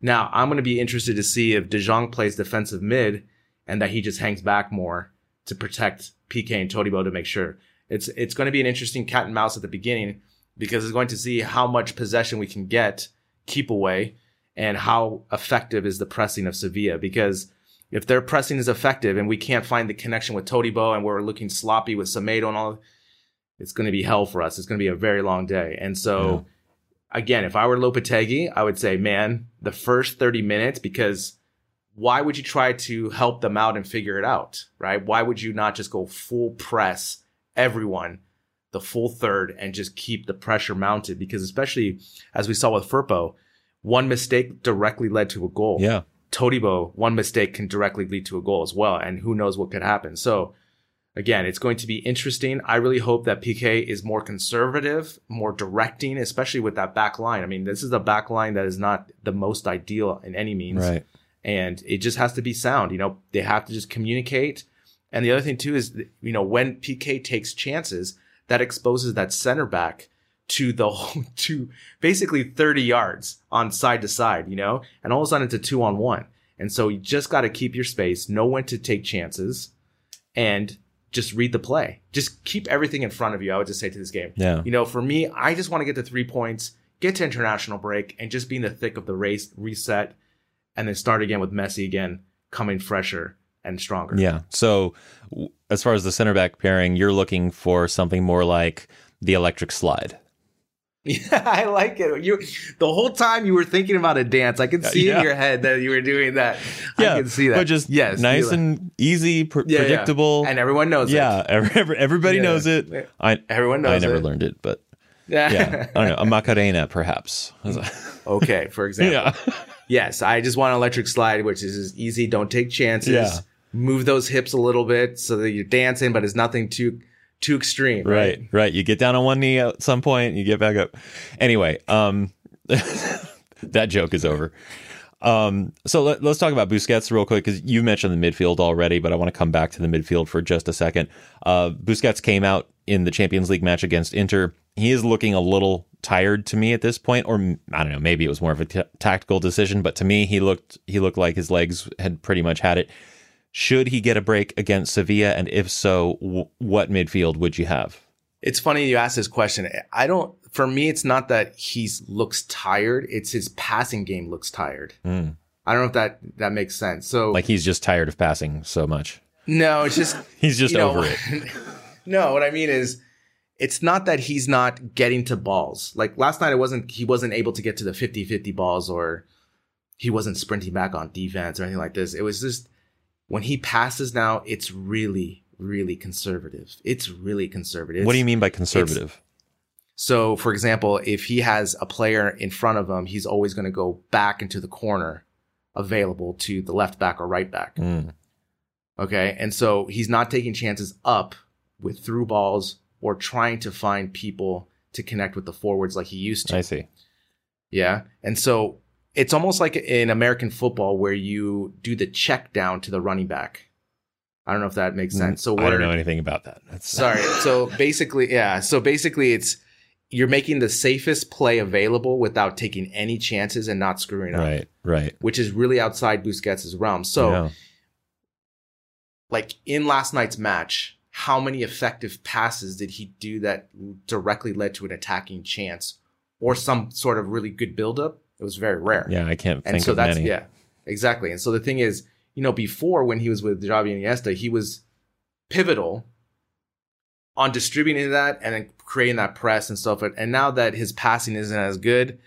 Now, 0.00 0.31
I'm 0.33 0.48
going 0.48 0.59
to 0.59 0.62
be 0.62 0.81
interested 0.81 1.16
to 1.16 1.22
see 1.22 1.55
if 1.55 1.68
De 1.68 1.79
Jong 1.79 2.11
plays 2.11 2.37
defensive 2.37 2.83
mid 2.83 3.24
and 3.66 3.83
that 3.83 3.90
he 3.90 4.00
just 4.00 4.20
hangs 4.20 4.42
back 4.42 4.70
more 4.70 5.12
to 5.46 5.55
protect 5.55 6.12
PK 6.31 6.52
and 6.52 6.70
Todibo 6.70 7.02
to 7.02 7.11
make 7.11 7.26
sure. 7.26 7.59
It's 7.88 8.09
it's 8.09 8.35
going 8.35 8.46
to 8.46 8.52
be 8.52 8.61
an 8.61 8.66
interesting 8.66 9.07
cat 9.07 9.26
and 9.26 9.35
mouse 9.35 9.57
at 9.57 9.62
the 9.62 9.68
beginning 9.68 10.22
because 10.59 10.85
it's 10.85 10.92
going 10.92 11.09
to 11.09 11.16
see 11.16 11.40
how 11.40 11.66
much 11.66 11.96
possession 11.96 12.38
we 12.38 12.46
can 12.46 12.66
get, 12.66 13.09
keep 13.46 13.70
away, 13.70 14.16
and 14.57 14.76
how 14.76 15.22
effective 15.33 15.87
is 15.87 15.98
the 15.98 16.07
pressing 16.07 16.46
of 16.46 16.57
Sevilla. 16.57 16.98
Because 16.98 17.52
if 17.90 18.07
their 18.07 18.20
pressing 18.20 18.59
is 18.59 18.68
effective 18.68 19.16
and 19.16 19.29
we 19.29 19.37
can't 19.37 19.64
find 19.66 19.88
the 19.88 19.94
connection 19.94 20.35
with 20.35 20.44
Todibo 20.44 20.94
and 20.94 21.05
we're 21.05 21.22
looking 21.22 21.49
sloppy 21.49 21.94
with 21.94 22.09
Semedo 22.09 22.49
and 22.49 22.57
all, 22.57 22.81
it's 23.59 23.72
going 23.72 23.87
to 23.87 23.92
be 23.92 24.03
hell 24.03 24.27
for 24.27 24.42
us. 24.42 24.59
It's 24.59 24.66
going 24.66 24.79
to 24.79 24.83
be 24.83 24.88
a 24.88 24.94
very 24.94 25.22
long 25.22 25.46
day. 25.46 25.79
And 25.81 25.96
so, 25.96 26.44
again, 27.11 27.44
if 27.44 27.57
I 27.57 27.66
were 27.66 27.79
Lopetegui, 27.79 28.53
I 28.55 28.62
would 28.62 28.79
say, 28.79 28.96
man, 28.96 29.46
the 29.62 29.72
first 29.72 30.18
30 30.18 30.42
minutes, 30.42 30.79
because 30.79 31.38
why 31.94 32.20
would 32.20 32.37
you 32.37 32.42
try 32.42 32.75
to 32.75 33.11
help 33.11 33.40
them 33.40 33.57
out 33.57 33.77
and 33.77 33.88
figure 33.88 34.18
it 34.18 34.25
out, 34.25 34.64
right? 34.79 35.05
Why 35.05 35.22
would 35.22 35.40
you 35.40 35.53
not 35.55 35.75
just 35.75 35.90
go 35.90 36.07
full 36.07 36.51
press 36.51 37.22
everyone, 37.57 38.20
the 38.72 38.81
full 38.81 39.09
third, 39.09 39.57
and 39.59 39.72
just 39.72 39.96
keep 39.96 40.27
the 40.27 40.35
pressure 40.35 40.75
mounted? 40.75 41.18
Because 41.18 41.42
especially 41.42 42.01
as 42.35 42.49
we 42.49 42.55
saw 42.55 42.75
with 42.75 42.88
Firpo, 42.88 43.35
one 43.81 44.09
mistake 44.09 44.62
directly 44.62 45.09
led 45.09 45.31
to 45.31 45.46
a 45.46 45.49
goal. 45.49 45.79
Yeah. 45.81 46.03
Todibo, 46.30 46.92
one 46.94 47.14
mistake 47.14 47.54
can 47.54 47.68
directly 47.68 48.04
lead 48.06 48.26
to 48.26 48.38
a 48.38 48.42
goal 48.42 48.62
as 48.62 48.74
well, 48.74 48.96
and 48.96 49.20
who 49.20 49.34
knows 49.34 49.56
what 49.56 49.70
could 49.70 49.82
happen. 49.82 50.16
So, 50.16 50.54
again, 51.14 51.46
it's 51.46 51.58
going 51.58 51.76
to 51.78 51.86
be 51.86 51.96
interesting. 51.98 52.60
I 52.64 52.76
really 52.76 52.98
hope 52.98 53.24
that 53.24 53.40
PK 53.40 53.82
is 53.82 54.04
more 54.04 54.20
conservative, 54.20 55.18
more 55.28 55.52
directing, 55.52 56.18
especially 56.18 56.60
with 56.60 56.74
that 56.74 56.94
back 56.94 57.18
line. 57.18 57.42
I 57.42 57.46
mean, 57.46 57.64
this 57.64 57.82
is 57.82 57.92
a 57.92 58.00
back 58.00 58.28
line 58.28 58.54
that 58.54 58.66
is 58.66 58.78
not 58.78 59.10
the 59.22 59.32
most 59.32 59.66
ideal 59.66 60.20
in 60.24 60.34
any 60.34 60.54
means 60.54 60.80
Right. 60.80 61.04
and 61.44 61.82
it 61.86 61.98
just 61.98 62.18
has 62.18 62.32
to 62.34 62.42
be 62.42 62.52
sound. 62.52 62.90
You 62.92 62.98
know, 62.98 63.18
they 63.32 63.42
have 63.42 63.64
to 63.66 63.72
just 63.72 63.88
communicate. 63.88 64.64
And 65.12 65.24
the 65.24 65.30
other 65.32 65.40
thing 65.40 65.56
too 65.56 65.74
is, 65.76 65.96
you 66.20 66.32
know, 66.32 66.42
when 66.42 66.76
PK 66.76 67.22
takes 67.22 67.54
chances, 67.54 68.18
that 68.48 68.60
exposes 68.60 69.14
that 69.14 69.32
center 69.32 69.64
back 69.64 70.08
to 70.48 70.72
the 70.72 70.88
whole, 70.88 71.24
to 71.37 71.68
basically 72.00 72.44
30 72.44 72.82
yards 72.82 73.38
on 73.50 73.72
side 73.72 74.02
to 74.02 74.09
side, 74.09 74.48
you 74.48 74.56
know, 74.56 74.82
and 75.02 75.12
all 75.12 75.22
of 75.22 75.26
a 75.26 75.28
sudden 75.28 75.46
it's 75.46 75.54
a 75.54 75.59
two 75.59 75.82
on 75.82 75.98
one. 75.98 76.26
And 76.59 76.72
so 76.72 76.88
you 76.88 76.98
just 76.98 77.28
got 77.28 77.42
to 77.42 77.50
keep 77.50 77.74
your 77.74 77.85
space, 77.85 78.28
know 78.28 78.46
when 78.46 78.64
to 78.64 78.78
take 78.78 79.04
chances, 79.04 79.70
and 80.35 80.76
just 81.12 81.32
read 81.32 81.52
the 81.52 81.59
play. 81.59 82.00
Just 82.12 82.44
keep 82.44 82.66
everything 82.68 83.02
in 83.02 83.11
front 83.11 83.35
of 83.35 83.42
you. 83.42 83.52
I 83.52 83.59
would 83.59 83.66
just 83.66 83.80
say 83.80 83.90
to 83.90 83.98
this 83.98 84.11
game. 84.11 84.32
Yeah. 84.37 84.62
You 84.64 84.70
know, 84.70 84.85
for 84.85 85.02
me, 85.02 85.28
I 85.28 85.54
just 85.54 85.70
want 85.70 85.82
to 85.82 85.85
get 85.85 85.96
to 85.96 86.02
three 86.02 86.24
points, 86.24 86.72
get 87.00 87.16
to 87.16 87.24
international 87.24 87.78
break, 87.78 88.16
and 88.18 88.30
just 88.30 88.48
be 88.48 88.56
in 88.56 88.62
the 88.62 88.70
thick 88.70 88.96
of 88.96 89.06
the 89.06 89.14
race, 89.14 89.50
reset, 89.56 90.16
and 90.76 90.88
then 90.88 90.94
start 90.94 91.22
again 91.22 91.40
with 91.40 91.52
Messi 91.52 91.85
again, 91.85 92.20
coming 92.50 92.78
fresher 92.78 93.37
and 93.64 93.80
stronger. 93.80 94.16
Yeah. 94.18 94.42
So, 94.50 94.94
as 95.70 95.82
far 95.82 95.94
as 95.94 96.04
the 96.04 96.12
center 96.12 96.35
back 96.35 96.59
pairing, 96.59 96.96
you're 96.96 97.12
looking 97.12 97.50
for 97.50 97.88
something 97.88 98.22
more 98.22 98.44
like 98.44 98.88
the 99.20 99.35
electric 99.35 99.72
slide. 99.72 100.18
Yeah, 101.07 101.42
I 101.47 101.64
like 101.64 102.01
it. 102.01 102.25
You 102.25 102.38
the 102.79 102.92
whole 102.92 103.11
time 103.11 103.47
you 103.47 103.55
were 103.55 103.64
thinking 103.64 103.97
about 103.97 104.16
a 104.19 104.25
dance. 104.25 104.59
I 104.61 104.66
could 104.66 104.85
see 104.85 105.07
Yeah. 105.07 105.19
in 105.19 105.25
your 105.25 105.35
head 105.35 105.62
that 105.62 105.81
you 105.81 105.90
were 105.90 106.01
doing 106.01 106.35
that. 106.35 106.59
Yeah, 106.99 107.14
I 107.14 107.19
can 107.21 107.29
see 107.29 107.49
that. 107.49 107.57
But 107.57 107.66
just 107.66 107.88
yes, 107.88 108.19
nice 108.21 108.51
and 108.51 108.90
easy, 108.99 109.45
pr- 109.45 109.61
Yeah, 109.66 109.79
yeah. 109.83 109.87
predictable. 109.87 110.45
and 110.47 110.59
everyone 110.59 110.90
knows 110.90 111.12
yeah, 111.12 111.40
it. 111.40 111.47
every, 111.49 111.71
every- 111.81 111.97
everybody 111.99 112.37
Yeah. 112.38 112.42
knows 112.42 112.66
it. 112.66 113.09
I 113.21 113.38
Everyone 113.49 113.83
knows. 113.83 113.92
It. 114.03 114.07
I 114.07 114.09
never 114.09 114.16
it. 114.16 114.23
learned 114.25 114.42
it, 114.42 114.57
but 114.62 114.83
Yeah. 115.29 115.51
yeah, 115.53 115.87
I 115.95 116.01
don't 116.01 116.09
know. 116.11 116.23
A 116.23 116.27
Macarena, 116.27 116.87
perhaps. 116.87 117.53
okay, 118.27 118.69
for 118.71 118.87
example. 118.87 119.12
yeah, 119.12 119.55
Yes, 119.88 120.23
I 120.23 120.40
just 120.40 120.57
want 120.57 120.73
an 120.73 120.77
electric 120.77 121.07
slide, 121.09 121.45
which 121.45 121.62
is 121.62 121.97
easy. 121.97 122.27
Don't 122.27 122.51
take 122.51 122.71
chances. 122.71 123.12
Yeah. 123.14 123.38
Move 123.73 124.05
those 124.05 124.27
hips 124.29 124.53
a 124.53 124.57
little 124.57 124.85
bit 124.85 125.19
so 125.19 125.37
that 125.37 125.51
you're 125.51 125.62
dancing, 125.64 126.12
but 126.12 126.25
it's 126.25 126.35
nothing 126.35 126.69
too 126.69 126.99
too 127.40 127.57
extreme. 127.57 128.07
Right. 128.07 128.38
right, 128.38 128.49
right. 128.53 128.72
You 128.72 128.83
get 128.83 128.99
down 128.99 129.14
on 129.14 129.25
one 129.25 129.40
knee 129.40 129.59
at 129.59 129.83
some 129.83 130.03
point, 130.03 130.37
you 130.37 130.44
get 130.44 130.59
back 130.61 130.77
up. 130.77 130.96
Anyway, 131.38 131.79
um, 131.88 132.33
that 132.66 133.87
joke 133.88 134.14
is 134.14 134.25
over. 134.25 134.53
Um, 135.22 135.72
so 135.87 136.03
let, 136.03 136.22
let's 136.22 136.38
talk 136.38 136.53
about 136.53 136.68
Busquets 136.68 137.11
real 137.11 137.25
quick 137.25 137.44
because 137.44 137.62
you 137.62 137.83
mentioned 137.83 138.22
the 138.22 138.31
midfield 138.31 138.61
already, 138.61 138.99
but 138.99 139.12
I 139.12 139.16
want 139.16 139.33
to 139.33 139.37
come 139.37 139.51
back 139.51 139.70
to 139.72 139.83
the 139.83 139.88
midfield 139.88 140.29
for 140.29 140.42
just 140.42 140.68
a 140.68 140.72
second. 140.72 141.09
Uh, 141.44 141.70
Busquets 141.70 142.22
came 142.22 142.44
out 142.44 142.68
in 142.87 143.05
the 143.05 143.11
Champions 143.11 143.51
League 143.51 143.62
match 143.62 143.83
against 143.83 144.14
Inter. 144.14 144.55
He 144.77 144.90
is 144.90 145.05
looking 145.05 145.33
a 145.33 145.40
little 145.40 145.87
tired 146.03 146.46
to 146.46 146.57
me 146.57 146.72
at 146.72 146.83
this 146.83 146.99
point, 146.99 147.27
or 147.27 147.57
I 147.72 147.83
don't 147.83 147.92
know, 147.92 147.99
maybe 147.99 148.25
it 148.25 148.29
was 148.29 148.42
more 148.42 148.53
of 148.53 148.61
a 148.61 148.66
t- 148.66 148.83
tactical 148.99 149.40
decision, 149.40 149.83
but 149.83 149.96
to 149.96 150.05
me, 150.05 150.27
he 150.27 150.38
looked 150.38 150.79
he 150.87 151.01
looked 151.01 151.18
like 151.18 151.35
his 151.35 151.51
legs 151.51 151.88
had 151.99 152.22
pretty 152.22 152.42
much 152.42 152.61
had 152.61 152.79
it. 152.79 152.90
Should 153.59 153.88
he 153.88 154.03
get 154.03 154.19
a 154.19 154.21
break 154.21 154.53
against 154.59 154.92
Sevilla, 154.92 155.31
and 155.31 155.49
if 155.49 155.71
so, 155.71 156.19
w- 156.21 156.47
what 156.59 156.90
midfield 156.90 157.38
would 157.38 157.57
you 157.57 157.64
have? 157.64 157.99
It's 158.42 158.61
funny 158.61 158.87
you 158.87 158.99
ask 158.99 159.16
this 159.16 159.29
question. 159.29 159.66
I 159.95 160.07
don't. 160.07 160.35
For 160.53 160.66
me, 160.66 160.90
it's 160.90 161.07
not 161.07 161.29
that 161.29 161.57
he 161.57 161.88
looks 162.07 162.42
tired. 162.42 163.07
It's 163.09 163.33
his 163.33 163.49
passing 163.49 164.05
game 164.05 164.29
looks 164.29 164.51
tired. 164.51 164.92
Hmm. 165.03 165.31
I 165.64 165.73
don't 165.73 165.81
know 165.81 165.87
if 165.87 165.95
that 165.95 166.19
that 166.37 166.53
makes 166.53 166.77
sense. 166.77 167.07
So. 167.07 167.33
Like 167.33 167.47
he's 167.47 167.64
just 167.64 167.83
tired 167.83 168.09
of 168.09 168.19
passing 168.19 168.62
so 168.62 168.87
much. 168.87 169.23
no, 169.47 169.85
it's 169.85 169.97
just 169.97 170.19
He's 170.38 170.59
just 170.59 170.73
you 170.73 170.79
know, 170.79 170.90
over 170.90 171.07
it. 171.07 171.51
no, 172.05 172.35
what 172.35 172.42
I 172.42 172.51
mean 172.51 172.69
is, 172.69 173.01
it's 173.59 173.83
not 173.83 174.05
that 174.05 174.21
he's 174.21 174.47
not 174.47 174.95
getting 174.95 175.25
to 175.25 175.35
balls. 175.35 175.95
Like 175.97 176.19
last 176.19 176.42
night, 176.42 176.53
it 176.53 176.59
wasn't 176.59 176.90
he 176.90 177.07
wasn't 177.07 177.33
able 177.33 177.53
to 177.55 177.62
get 177.62 177.79
to 177.79 177.85
the 177.85 177.92
50-50 177.92 178.55
balls, 178.55 178.90
or 178.90 179.25
he 179.97 180.11
wasn't 180.11 180.37
sprinting 180.37 180.75
back 180.75 180.95
on 180.95 181.11
defense 181.12 181.59
or 181.59 181.62
anything 181.62 181.79
like 181.79 181.95
this. 181.95 182.12
It 182.12 182.21
was 182.21 182.42
just 182.42 182.69
when 183.28 183.42
he 183.42 183.56
passes 183.56 184.14
now, 184.14 184.42
it's 184.46 184.70
really, 184.70 185.44
really 185.58 185.96
conservative. 185.96 186.76
It's 186.84 187.08
really 187.08 187.48
conservative. 187.48 188.06
what 188.06 188.12
do 188.12 188.18
you 188.18 188.24
mean 188.24 188.40
by 188.40 188.50
conservative? 188.50 189.20
So, 189.96 190.36
for 190.36 190.52
example, 190.52 191.00
if 191.04 191.24
he 191.24 191.38
has 191.40 191.74
a 191.80 191.86
player 191.86 192.28
in 192.28 192.50
front 192.50 192.78
of 192.78 192.88
him, 192.88 193.06
he's 193.06 193.24
always 193.24 193.54
going 193.54 193.64
to 193.64 193.70
go 193.70 194.00
back 194.10 194.42
into 194.42 194.60
the 194.60 194.68
corner 194.68 195.24
available 195.74 196.34
to 196.34 196.62
the 196.62 196.72
left 196.72 196.98
back 196.98 197.20
or 197.20 197.26
right 197.26 197.50
back. 197.50 197.76
Mm. 197.76 198.12
Okay. 198.98 199.36
And 199.38 199.52
so 199.52 199.86
he's 199.86 200.08
not 200.08 200.30
taking 200.30 200.54
chances 200.54 200.94
up 201.04 201.34
with 201.80 202.04
through 202.04 202.26
balls 202.26 202.76
or 203.00 203.14
trying 203.14 203.58
to 203.60 203.70
find 203.70 204.12
people 204.12 204.68
to 204.92 205.02
connect 205.02 205.34
with 205.34 205.46
the 205.46 205.52
forwards 205.52 205.96
like 205.96 206.06
he 206.06 206.16
used 206.16 206.48
to. 206.48 206.56
I 206.56 206.60
see. 206.62 206.88
Yeah. 207.70 208.02
And 208.22 208.38
so 208.38 208.78
it's 209.16 209.33
almost 209.33 209.61
like 209.61 209.74
in 209.76 210.11
American 210.11 210.50
football 210.50 210.98
where 210.98 211.12
you 211.12 211.74
do 211.83 211.96
the 211.96 212.07
check 212.07 212.52
down 212.52 212.81
to 212.83 212.90
the 212.90 213.00
running 213.00 213.26
back. 213.26 213.64
I 214.46 214.52
don't 214.52 214.61
know 214.61 214.68
if 214.68 214.74
that 214.74 214.94
makes 214.94 215.16
sense. 215.16 215.42
So 215.42 215.57
Mm, 215.57 215.64
I 215.64 215.70
don't 215.70 215.81
know 215.81 215.90
anything 215.90 216.20
about 216.20 216.44
that. 216.44 216.62
That's 216.70 216.88
Sorry. 216.88 217.20
So 217.42 217.66
basically, 217.79 218.31
yeah. 218.33 218.61
So 218.61 218.79
basically, 218.79 219.33
it's 219.33 219.57
you're 220.11 220.29
making 220.29 220.61
the 220.61 220.68
safest 220.68 221.33
play 221.33 221.59
available 221.59 222.20
without 222.20 222.57
taking 222.57 222.92
any 222.94 223.18
chances 223.18 223.66
and 223.66 223.81
not 223.81 223.98
screwing 224.00 224.35
up, 224.37 224.40
Right, 224.40 224.68
right. 224.85 225.16
which 225.20 225.37
is 225.37 225.50
really 225.50 225.81
outside 225.81 226.22
Busquets' 226.24 226.79
realm. 226.79 227.02
So, 227.02 227.31
Yeah. 227.33 227.48
like 229.31 229.55
in 229.66 229.87
last 229.87 230.14
night's 230.14 230.38
match, 230.38 230.98
how 231.11 231.40
many 231.40 231.62
effective 231.62 232.22
passes 232.22 232.76
did 232.76 232.90
he 232.92 233.07
do 233.18 233.40
that 233.40 233.68
directly 234.07 234.52
led 234.52 234.74
to 234.74 234.85
an 234.85 234.92
attacking 234.92 235.42
chance 235.42 235.98
or 236.38 236.55
some 236.55 236.90
sort 236.92 237.18
of 237.18 237.29
really 237.29 237.50
good 237.50 237.74
buildup? 237.74 238.20
It 238.38 238.44
was 238.44 238.57
very 238.57 238.81
rare. 238.81 239.07
yeah, 239.11 239.27
I 239.27 239.35
can't 239.35 239.62
and 239.64 239.75
think 239.75 239.85
so 239.85 239.92
of 239.92 239.96
that's 239.96 240.16
many. 240.16 240.29
yeah, 240.29 240.44
exactly. 240.85 241.31
And 241.31 241.40
so 241.40 241.51
the 241.53 241.61
thing 241.61 241.79
is, 241.79 242.05
you 242.35 242.42
know, 242.42 242.53
before 242.53 243.05
when 243.05 243.20
he 243.20 243.31
was 243.31 243.42
with 243.42 243.62
Xavi 243.62 243.92
and 243.92 244.03
Iniesta, 244.05 244.35
he 244.35 244.49
was 244.49 244.83
pivotal 245.49 246.07
on 247.37 247.53
distributing 247.53 248.11
that 248.11 248.38
and 248.42 248.55
then 248.55 248.70
creating 248.79 249.16
that 249.16 249.35
press 249.35 249.68
and 249.68 249.79
stuff. 249.79 250.03
And 250.03 250.33
now 250.33 250.51
that 250.51 250.75
his 250.75 250.92
passing 250.92 251.35
isn't 251.35 251.57
as 251.57 251.77
good, 251.79 252.18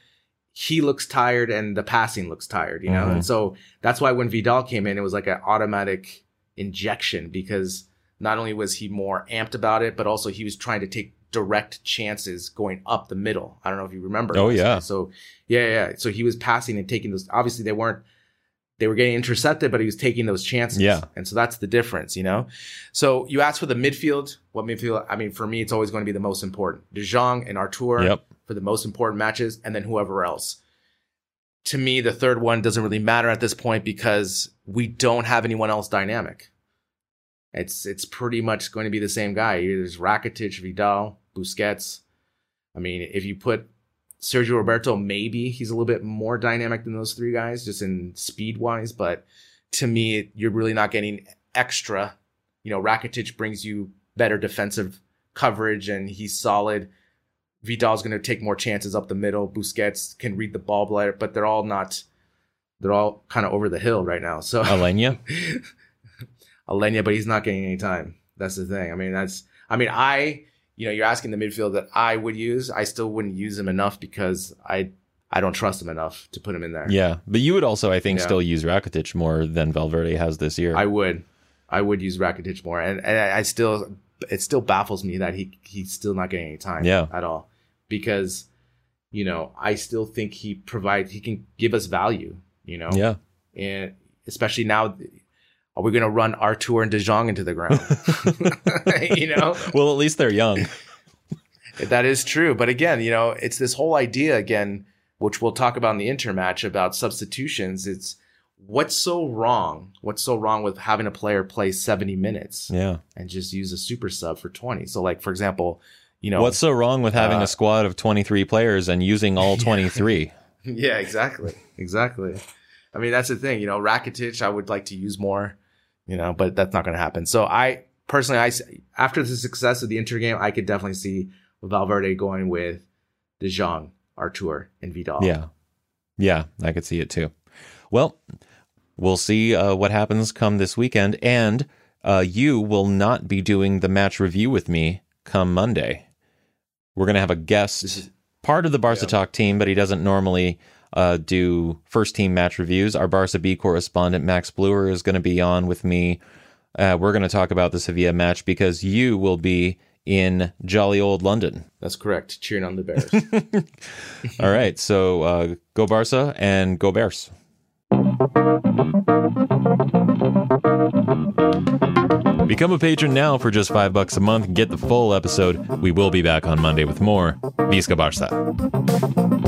he 0.51 0.81
looks 0.81 1.07
tired 1.07 1.49
and 1.49 1.77
the 1.77 1.83
passing 1.83 2.27
looks 2.29 2.47
tired, 2.47 2.83
you 2.83 2.89
know? 2.89 3.05
Mhm. 3.05 3.11
And 3.13 3.25
so 3.25 3.55
that's 3.81 4.01
why 4.01 4.11
when 4.11 4.29
Vidal 4.29 4.63
came 4.63 4.85
in, 4.87 4.97
it 4.97 5.01
was 5.01 5.13
like 5.13 5.27
an 5.27 5.39
automatic 5.45 6.23
injection 6.57 7.29
because 7.29 7.85
not 8.19 8.37
only 8.37 8.53
was 8.53 8.75
he 8.75 8.87
more 8.89 9.25
amped 9.31 9.55
about 9.55 9.81
it, 9.83 9.95
but 9.95 10.05
also 10.07 10.29
he 10.29 10.43
was 10.43 10.55
trying 10.55 10.81
to 10.81 10.87
take 10.87 11.13
direct 11.31 11.83
chances 11.83 12.49
going 12.49 12.81
up 12.85 13.07
the 13.07 13.15
middle. 13.15 13.59
I 13.63 13.69
don't 13.69 13.79
know 13.79 13.85
if 13.85 13.93
you 13.93 14.01
remember. 14.01 14.37
Oh, 14.37 14.49
yeah. 14.49 14.79
So 14.79 15.11
yeah, 15.47 15.67
yeah. 15.67 15.93
So 15.97 16.09
he 16.09 16.23
was 16.23 16.35
passing 16.35 16.77
and 16.77 16.87
taking 16.87 17.11
those. 17.11 17.27
Obviously, 17.31 17.63
they 17.63 17.71
weren't. 17.71 18.03
They 18.79 18.87
were 18.87 18.95
getting 18.95 19.15
intercepted, 19.15 19.71
but 19.71 19.81
he 19.81 19.85
was 19.85 19.97
taking 19.97 20.25
those 20.25 20.41
chances. 20.41 20.79
Yeah. 20.79 21.01
And 21.17 21.27
so 21.27 21.35
that's 21.35 21.57
the 21.57 21.67
difference, 21.67 22.15
you 22.15 22.23
know. 22.23 22.47
So 22.93 23.27
you 23.27 23.41
asked 23.41 23.59
for 23.59 23.65
the 23.65 23.75
midfield. 23.75 24.37
What 24.53 24.65
midfield? 24.65 25.05
I 25.09 25.17
mean, 25.17 25.31
for 25.31 25.45
me, 25.45 25.61
it's 25.61 25.73
always 25.73 25.91
going 25.91 26.01
to 26.01 26.05
be 26.05 26.13
the 26.13 26.19
most 26.21 26.43
important. 26.43 26.91
De 26.93 27.03
Jong 27.03 27.45
and 27.47 27.57
Artur 27.57 28.03
Yep. 28.03 28.25
for 28.45 28.53
the 28.53 28.61
most 28.61 28.85
important 28.85 29.17
matches, 29.19 29.59
and 29.65 29.75
then 29.75 29.83
whoever 29.83 30.23
else. 30.23 30.61
To 31.65 31.77
me, 31.77 31.99
the 31.99 32.13
third 32.13 32.41
one 32.41 32.61
doesn't 32.61 32.81
really 32.81 32.99
matter 32.99 33.27
at 33.27 33.41
this 33.41 33.53
point 33.53 33.83
because 33.83 34.49
we 34.65 34.87
don't 34.87 35.25
have 35.25 35.43
anyone 35.43 35.69
else 35.69 35.89
dynamic. 35.89 36.49
It's 37.53 37.85
it's 37.85 38.05
pretty 38.05 38.41
much 38.41 38.71
going 38.71 38.85
to 38.85 38.89
be 38.89 38.99
the 38.99 39.09
same 39.09 39.33
guy. 39.33 39.59
Either 39.59 39.77
There's 39.77 39.97
Rakitic, 39.97 40.61
Vidal, 40.61 41.18
Busquets. 41.39 42.01
I 42.75 42.79
mean, 42.79 43.07
if 43.13 43.25
you 43.25 43.35
put 43.35 43.69
Sergio 44.21 44.57
Roberto, 44.57 44.95
maybe 44.95 45.49
he's 45.49 45.69
a 45.69 45.73
little 45.73 45.85
bit 45.85 46.03
more 46.03 46.37
dynamic 46.37 46.83
than 46.83 46.93
those 46.93 47.13
three 47.13 47.31
guys, 47.31 47.65
just 47.65 47.81
in 47.81 48.15
speed 48.15 48.57
wise. 48.57 48.91
But 48.91 49.25
to 49.73 49.87
me, 49.87 50.31
you're 50.35 50.51
really 50.51 50.73
not 50.73 50.91
getting 50.91 51.25
extra. 51.55 52.15
You 52.63 52.71
know, 52.71 52.81
Rakitic 52.81 53.37
brings 53.37 53.65
you 53.65 53.91
better 54.17 54.37
defensive 54.37 54.99
coverage 55.33 55.89
and 55.89 56.09
he's 56.09 56.37
solid. 56.37 56.89
Vidal's 57.63 58.01
going 58.01 58.11
to 58.11 58.19
take 58.19 58.41
more 58.41 58.55
chances 58.55 58.95
up 58.95 59.07
the 59.07 59.15
middle. 59.15 59.47
Busquets 59.47 60.17
can 60.17 60.37
read 60.37 60.53
the 60.53 60.59
ball 60.59 60.85
better, 60.85 61.13
but 61.13 61.33
they're 61.33 61.45
all 61.45 61.63
not. 61.63 62.03
They're 62.79 62.93
all 62.93 63.25
kind 63.27 63.45
of 63.45 63.51
over 63.51 63.67
the 63.67 63.79
hill 63.79 64.03
right 64.05 64.21
now. 64.21 64.39
So 64.39 64.63
Aleñá? 64.63 65.19
Aleñá, 66.67 67.03
but 67.03 67.13
he's 67.13 67.27
not 67.27 67.43
getting 67.43 67.65
any 67.65 67.77
time. 67.77 68.15
That's 68.37 68.55
the 68.55 68.65
thing. 68.65 68.91
I 68.91 68.95
mean, 68.95 69.11
that's. 69.11 69.43
I 69.69 69.75
mean, 69.75 69.89
I. 69.91 70.45
You 70.79 70.85
know, 70.87 70.91
you're 70.93 71.05
asking 71.05 71.31
the 71.31 71.37
midfield 71.37 71.73
that 71.73 71.89
I 71.93 72.15
would 72.15 72.35
use. 72.37 72.71
I 72.71 72.83
still 72.85 73.09
wouldn't 73.11 73.35
use 73.35 73.59
him 73.59 73.67
enough 73.67 73.99
because 73.99 74.55
I. 74.65 74.91
I 75.31 75.41
don't 75.41 75.53
trust 75.53 75.79
him 75.79 75.89
enough 75.89 76.27
to 76.31 76.39
put 76.39 76.55
him 76.55 76.63
in 76.63 76.71
there. 76.71 76.87
Yeah. 76.89 77.17
But 77.27 77.41
you 77.41 77.53
would 77.53 77.63
also, 77.63 77.91
I 77.91 77.99
think, 77.99 78.17
Yeah. 78.17 78.25
still 78.25 78.41
use 78.41 78.63
Rakitic 78.63 79.13
more 79.13 79.45
than 79.45 79.71
Valverde 79.71 80.15
has 80.15 80.39
this 80.39 80.57
year. 80.57 80.75
I 80.75 80.87
would. 80.87 81.23
I 81.69 81.81
would 81.81 82.01
use 82.01 82.17
Rakitic 82.17 82.65
more, 82.65 82.81
and, 82.81 82.99
and 83.05 83.15
I 83.15 83.37
I 83.37 83.41
still. 83.43 83.95
It 84.31 84.41
still 84.41 84.61
baffles 84.61 85.03
me 85.03 85.17
that 85.19 85.35
he 85.35 85.43
he's 85.61 85.91
still 85.93 86.15
not 86.15 86.31
getting 86.31 86.47
any 86.47 86.57
time. 86.57 86.83
Yeah. 86.83 87.05
At 87.13 87.23
all, 87.23 87.47
because, 87.89 88.45
you 89.11 89.23
know, 89.23 89.51
I 89.59 89.75
still 89.75 90.07
think 90.07 90.33
he 90.33 90.55
provides 90.55 91.11
he 91.11 91.19
can 91.19 91.45
give 91.59 91.73
us 91.75 91.85
value. 91.85 92.37
You 92.65 92.77
know. 92.79 92.89
yeah. 92.93 93.15
and 93.55 93.93
especially 94.27 94.63
now 94.63 94.95
are 95.79 95.83
we 95.83 95.91
going 95.91 96.03
to 96.03 96.09
run 96.09 96.35
Artur 96.35 96.81
and 96.81 96.91
De 96.91 96.99
Jong 96.99 97.29
into 97.29 97.43
the 97.43 97.53
ground 97.53 97.79
you 99.17 99.27
know 99.27 99.55
Well, 99.73 99.91
at 99.91 99.97
least 99.97 100.17
they're 100.17 100.31
young. 100.31 100.67
that 101.79 102.05
is 102.05 102.23
true 102.23 102.53
but 102.53 102.67
again 102.69 103.01
you 103.01 103.09
know 103.09 103.31
it's 103.31 103.57
this 103.57 103.73
whole 103.73 103.95
idea 103.95 104.35
again 104.37 104.85
which 105.19 105.41
we'll 105.41 105.51
talk 105.53 105.77
about 105.77 105.91
in 105.91 105.97
the 105.97 106.09
Inter 106.09 106.33
match 106.33 106.63
about 106.63 106.95
substitutions 106.95 107.87
it's 107.87 108.17
what's 108.67 108.95
so 108.95 109.25
wrong 109.27 109.93
what's 110.01 110.21
so 110.21 110.35
wrong 110.35 110.61
with 110.63 110.77
having 110.77 111.07
a 111.07 111.11
player 111.11 111.43
play 111.45 111.71
70 111.71 112.15
minutes 112.17 112.69
Yeah. 112.73 112.97
and 113.15 113.29
just 113.29 113.53
use 113.53 113.71
a 113.71 113.77
super 113.77 114.09
sub 114.09 114.37
for 114.39 114.49
20 114.49 114.85
so 114.87 115.01
like 115.01 115.21
for 115.21 115.29
example 115.31 115.81
you 116.21 116.31
know 116.31 116.41
What's 116.41 116.57
so 116.57 116.69
wrong 116.71 117.01
with 117.01 117.13
having 117.13 117.37
Uh, 117.39 117.43
a 117.43 117.47
squad 117.47 117.85
of 117.85 117.95
23 117.95 118.43
players 118.43 118.89
and 118.89 119.01
using 119.01 119.37
all 119.37 119.55
23? 119.55 120.33
Yeah, 120.65 120.97
exactly. 120.97 121.53
Exactly. 121.77 122.35
I 122.93 122.97
mean, 122.97 123.11
that's 123.11 123.29
the 123.29 123.37
thing, 123.37 123.61
you 123.61 123.67
know, 123.67 123.79
Rakitic, 123.79 124.41
I 124.41 124.49
would 124.49 124.67
like 124.67 124.83
to 124.87 124.95
use 124.97 125.17
more, 125.17 125.55
you 126.09 126.17
know, 126.17 126.33
but 126.33 126.55
that's 126.55 126.73
not 126.73 126.83
going 126.83 126.95
to 126.95 126.99
happen. 126.99 127.27
So 127.27 127.45
I 127.45 127.83
personally, 128.07 128.39
I 128.39 128.51
after 128.97 129.21
the 129.21 129.37
success 129.37 129.83
of 129.83 129.89
the 129.89 129.99
Inter 129.99 130.17
game, 130.17 130.37
I 130.39 130.49
could 130.49 130.65
definitely 130.65 130.95
see 130.95 131.29
Valverde 131.61 132.15
going 132.15 132.49
with 132.49 132.83
De 133.39 133.47
Jong, 133.47 133.91
Artur, 134.17 134.71
and 134.81 134.91
Vidal. 134.91 135.23
Yeah. 135.23 135.45
Yeah, 136.17 136.45
I 136.63 136.73
could 136.73 136.83
see 136.83 136.99
it 136.99 137.11
too. 137.11 137.31
Well, 137.91 138.17
we'll 138.97 139.17
see 139.17 139.55
uh, 139.55 139.75
what 139.75 139.91
happens 139.91 140.31
come 140.31 140.57
this 140.57 140.75
weekend. 140.75 141.17
And 141.21 141.67
uh, 142.03 142.25
you 142.27 142.59
will 142.59 142.87
not 142.87 143.27
be 143.27 143.41
doing 143.41 143.79
the 143.79 143.87
match 143.87 144.19
review 144.19 144.49
with 144.49 144.67
me 144.67 145.03
come 145.23 145.53
Monday. 145.53 146.07
We're 146.95 147.05
going 147.05 147.13
to 147.13 147.21
have 147.21 147.31
a 147.31 147.35
guest, 147.35 148.09
part 148.41 148.65
of 148.65 148.71
the 148.71 148.79
Barca 148.79 149.05
Talk 149.05 149.31
team, 149.31 149.59
but 149.59 149.67
he 149.67 149.75
doesn't 149.75 150.03
normally 150.03 150.59
uh, 150.93 151.17
do 151.17 151.79
first 151.85 152.15
team 152.15 152.33
match 152.33 152.59
reviews. 152.59 152.95
Our 152.95 153.07
Barca 153.07 153.39
B 153.39 153.55
correspondent, 153.55 154.25
Max 154.25 154.51
Bluer, 154.51 154.89
is 154.89 155.01
going 155.01 155.15
to 155.15 155.19
be 155.19 155.41
on 155.41 155.67
with 155.67 155.83
me. 155.83 156.19
Uh, 156.77 156.97
we're 156.99 157.11
going 157.11 157.23
to 157.23 157.29
talk 157.29 157.51
about 157.51 157.71
the 157.71 157.79
Sevilla 157.79 158.13
match 158.13 158.45
because 158.45 158.83
you 158.83 159.17
will 159.17 159.37
be 159.37 159.77
in 160.05 160.51
jolly 160.65 160.99
old 160.99 161.21
London. 161.21 161.65
That's 161.79 161.95
correct. 161.95 162.41
Cheering 162.41 162.63
on 162.63 162.75
the 162.75 162.83
Bears. 162.83 163.09
All 164.39 164.51
right. 164.51 164.77
So 164.79 165.23
uh, 165.23 165.55
go 165.73 165.85
Barca 165.85 166.33
and 166.37 166.79
go 166.79 166.91
Bears. 166.91 167.31
Become 172.47 172.71
a 172.71 172.79
patron 172.79 173.13
now 173.13 173.37
for 173.37 173.51
just 173.51 173.71
five 173.71 173.93
bucks 173.93 174.17
a 174.17 174.19
month 174.19 174.45
and 174.45 174.55
get 174.55 174.69
the 174.69 174.77
full 174.77 175.13
episode. 175.13 175.67
We 175.81 175.91
will 175.91 176.09
be 176.09 176.23
back 176.23 176.47
on 176.47 176.59
Monday 176.59 176.83
with 176.83 176.99
more. 176.99 177.37
Visca 177.69 177.95
Barca. 177.95 179.37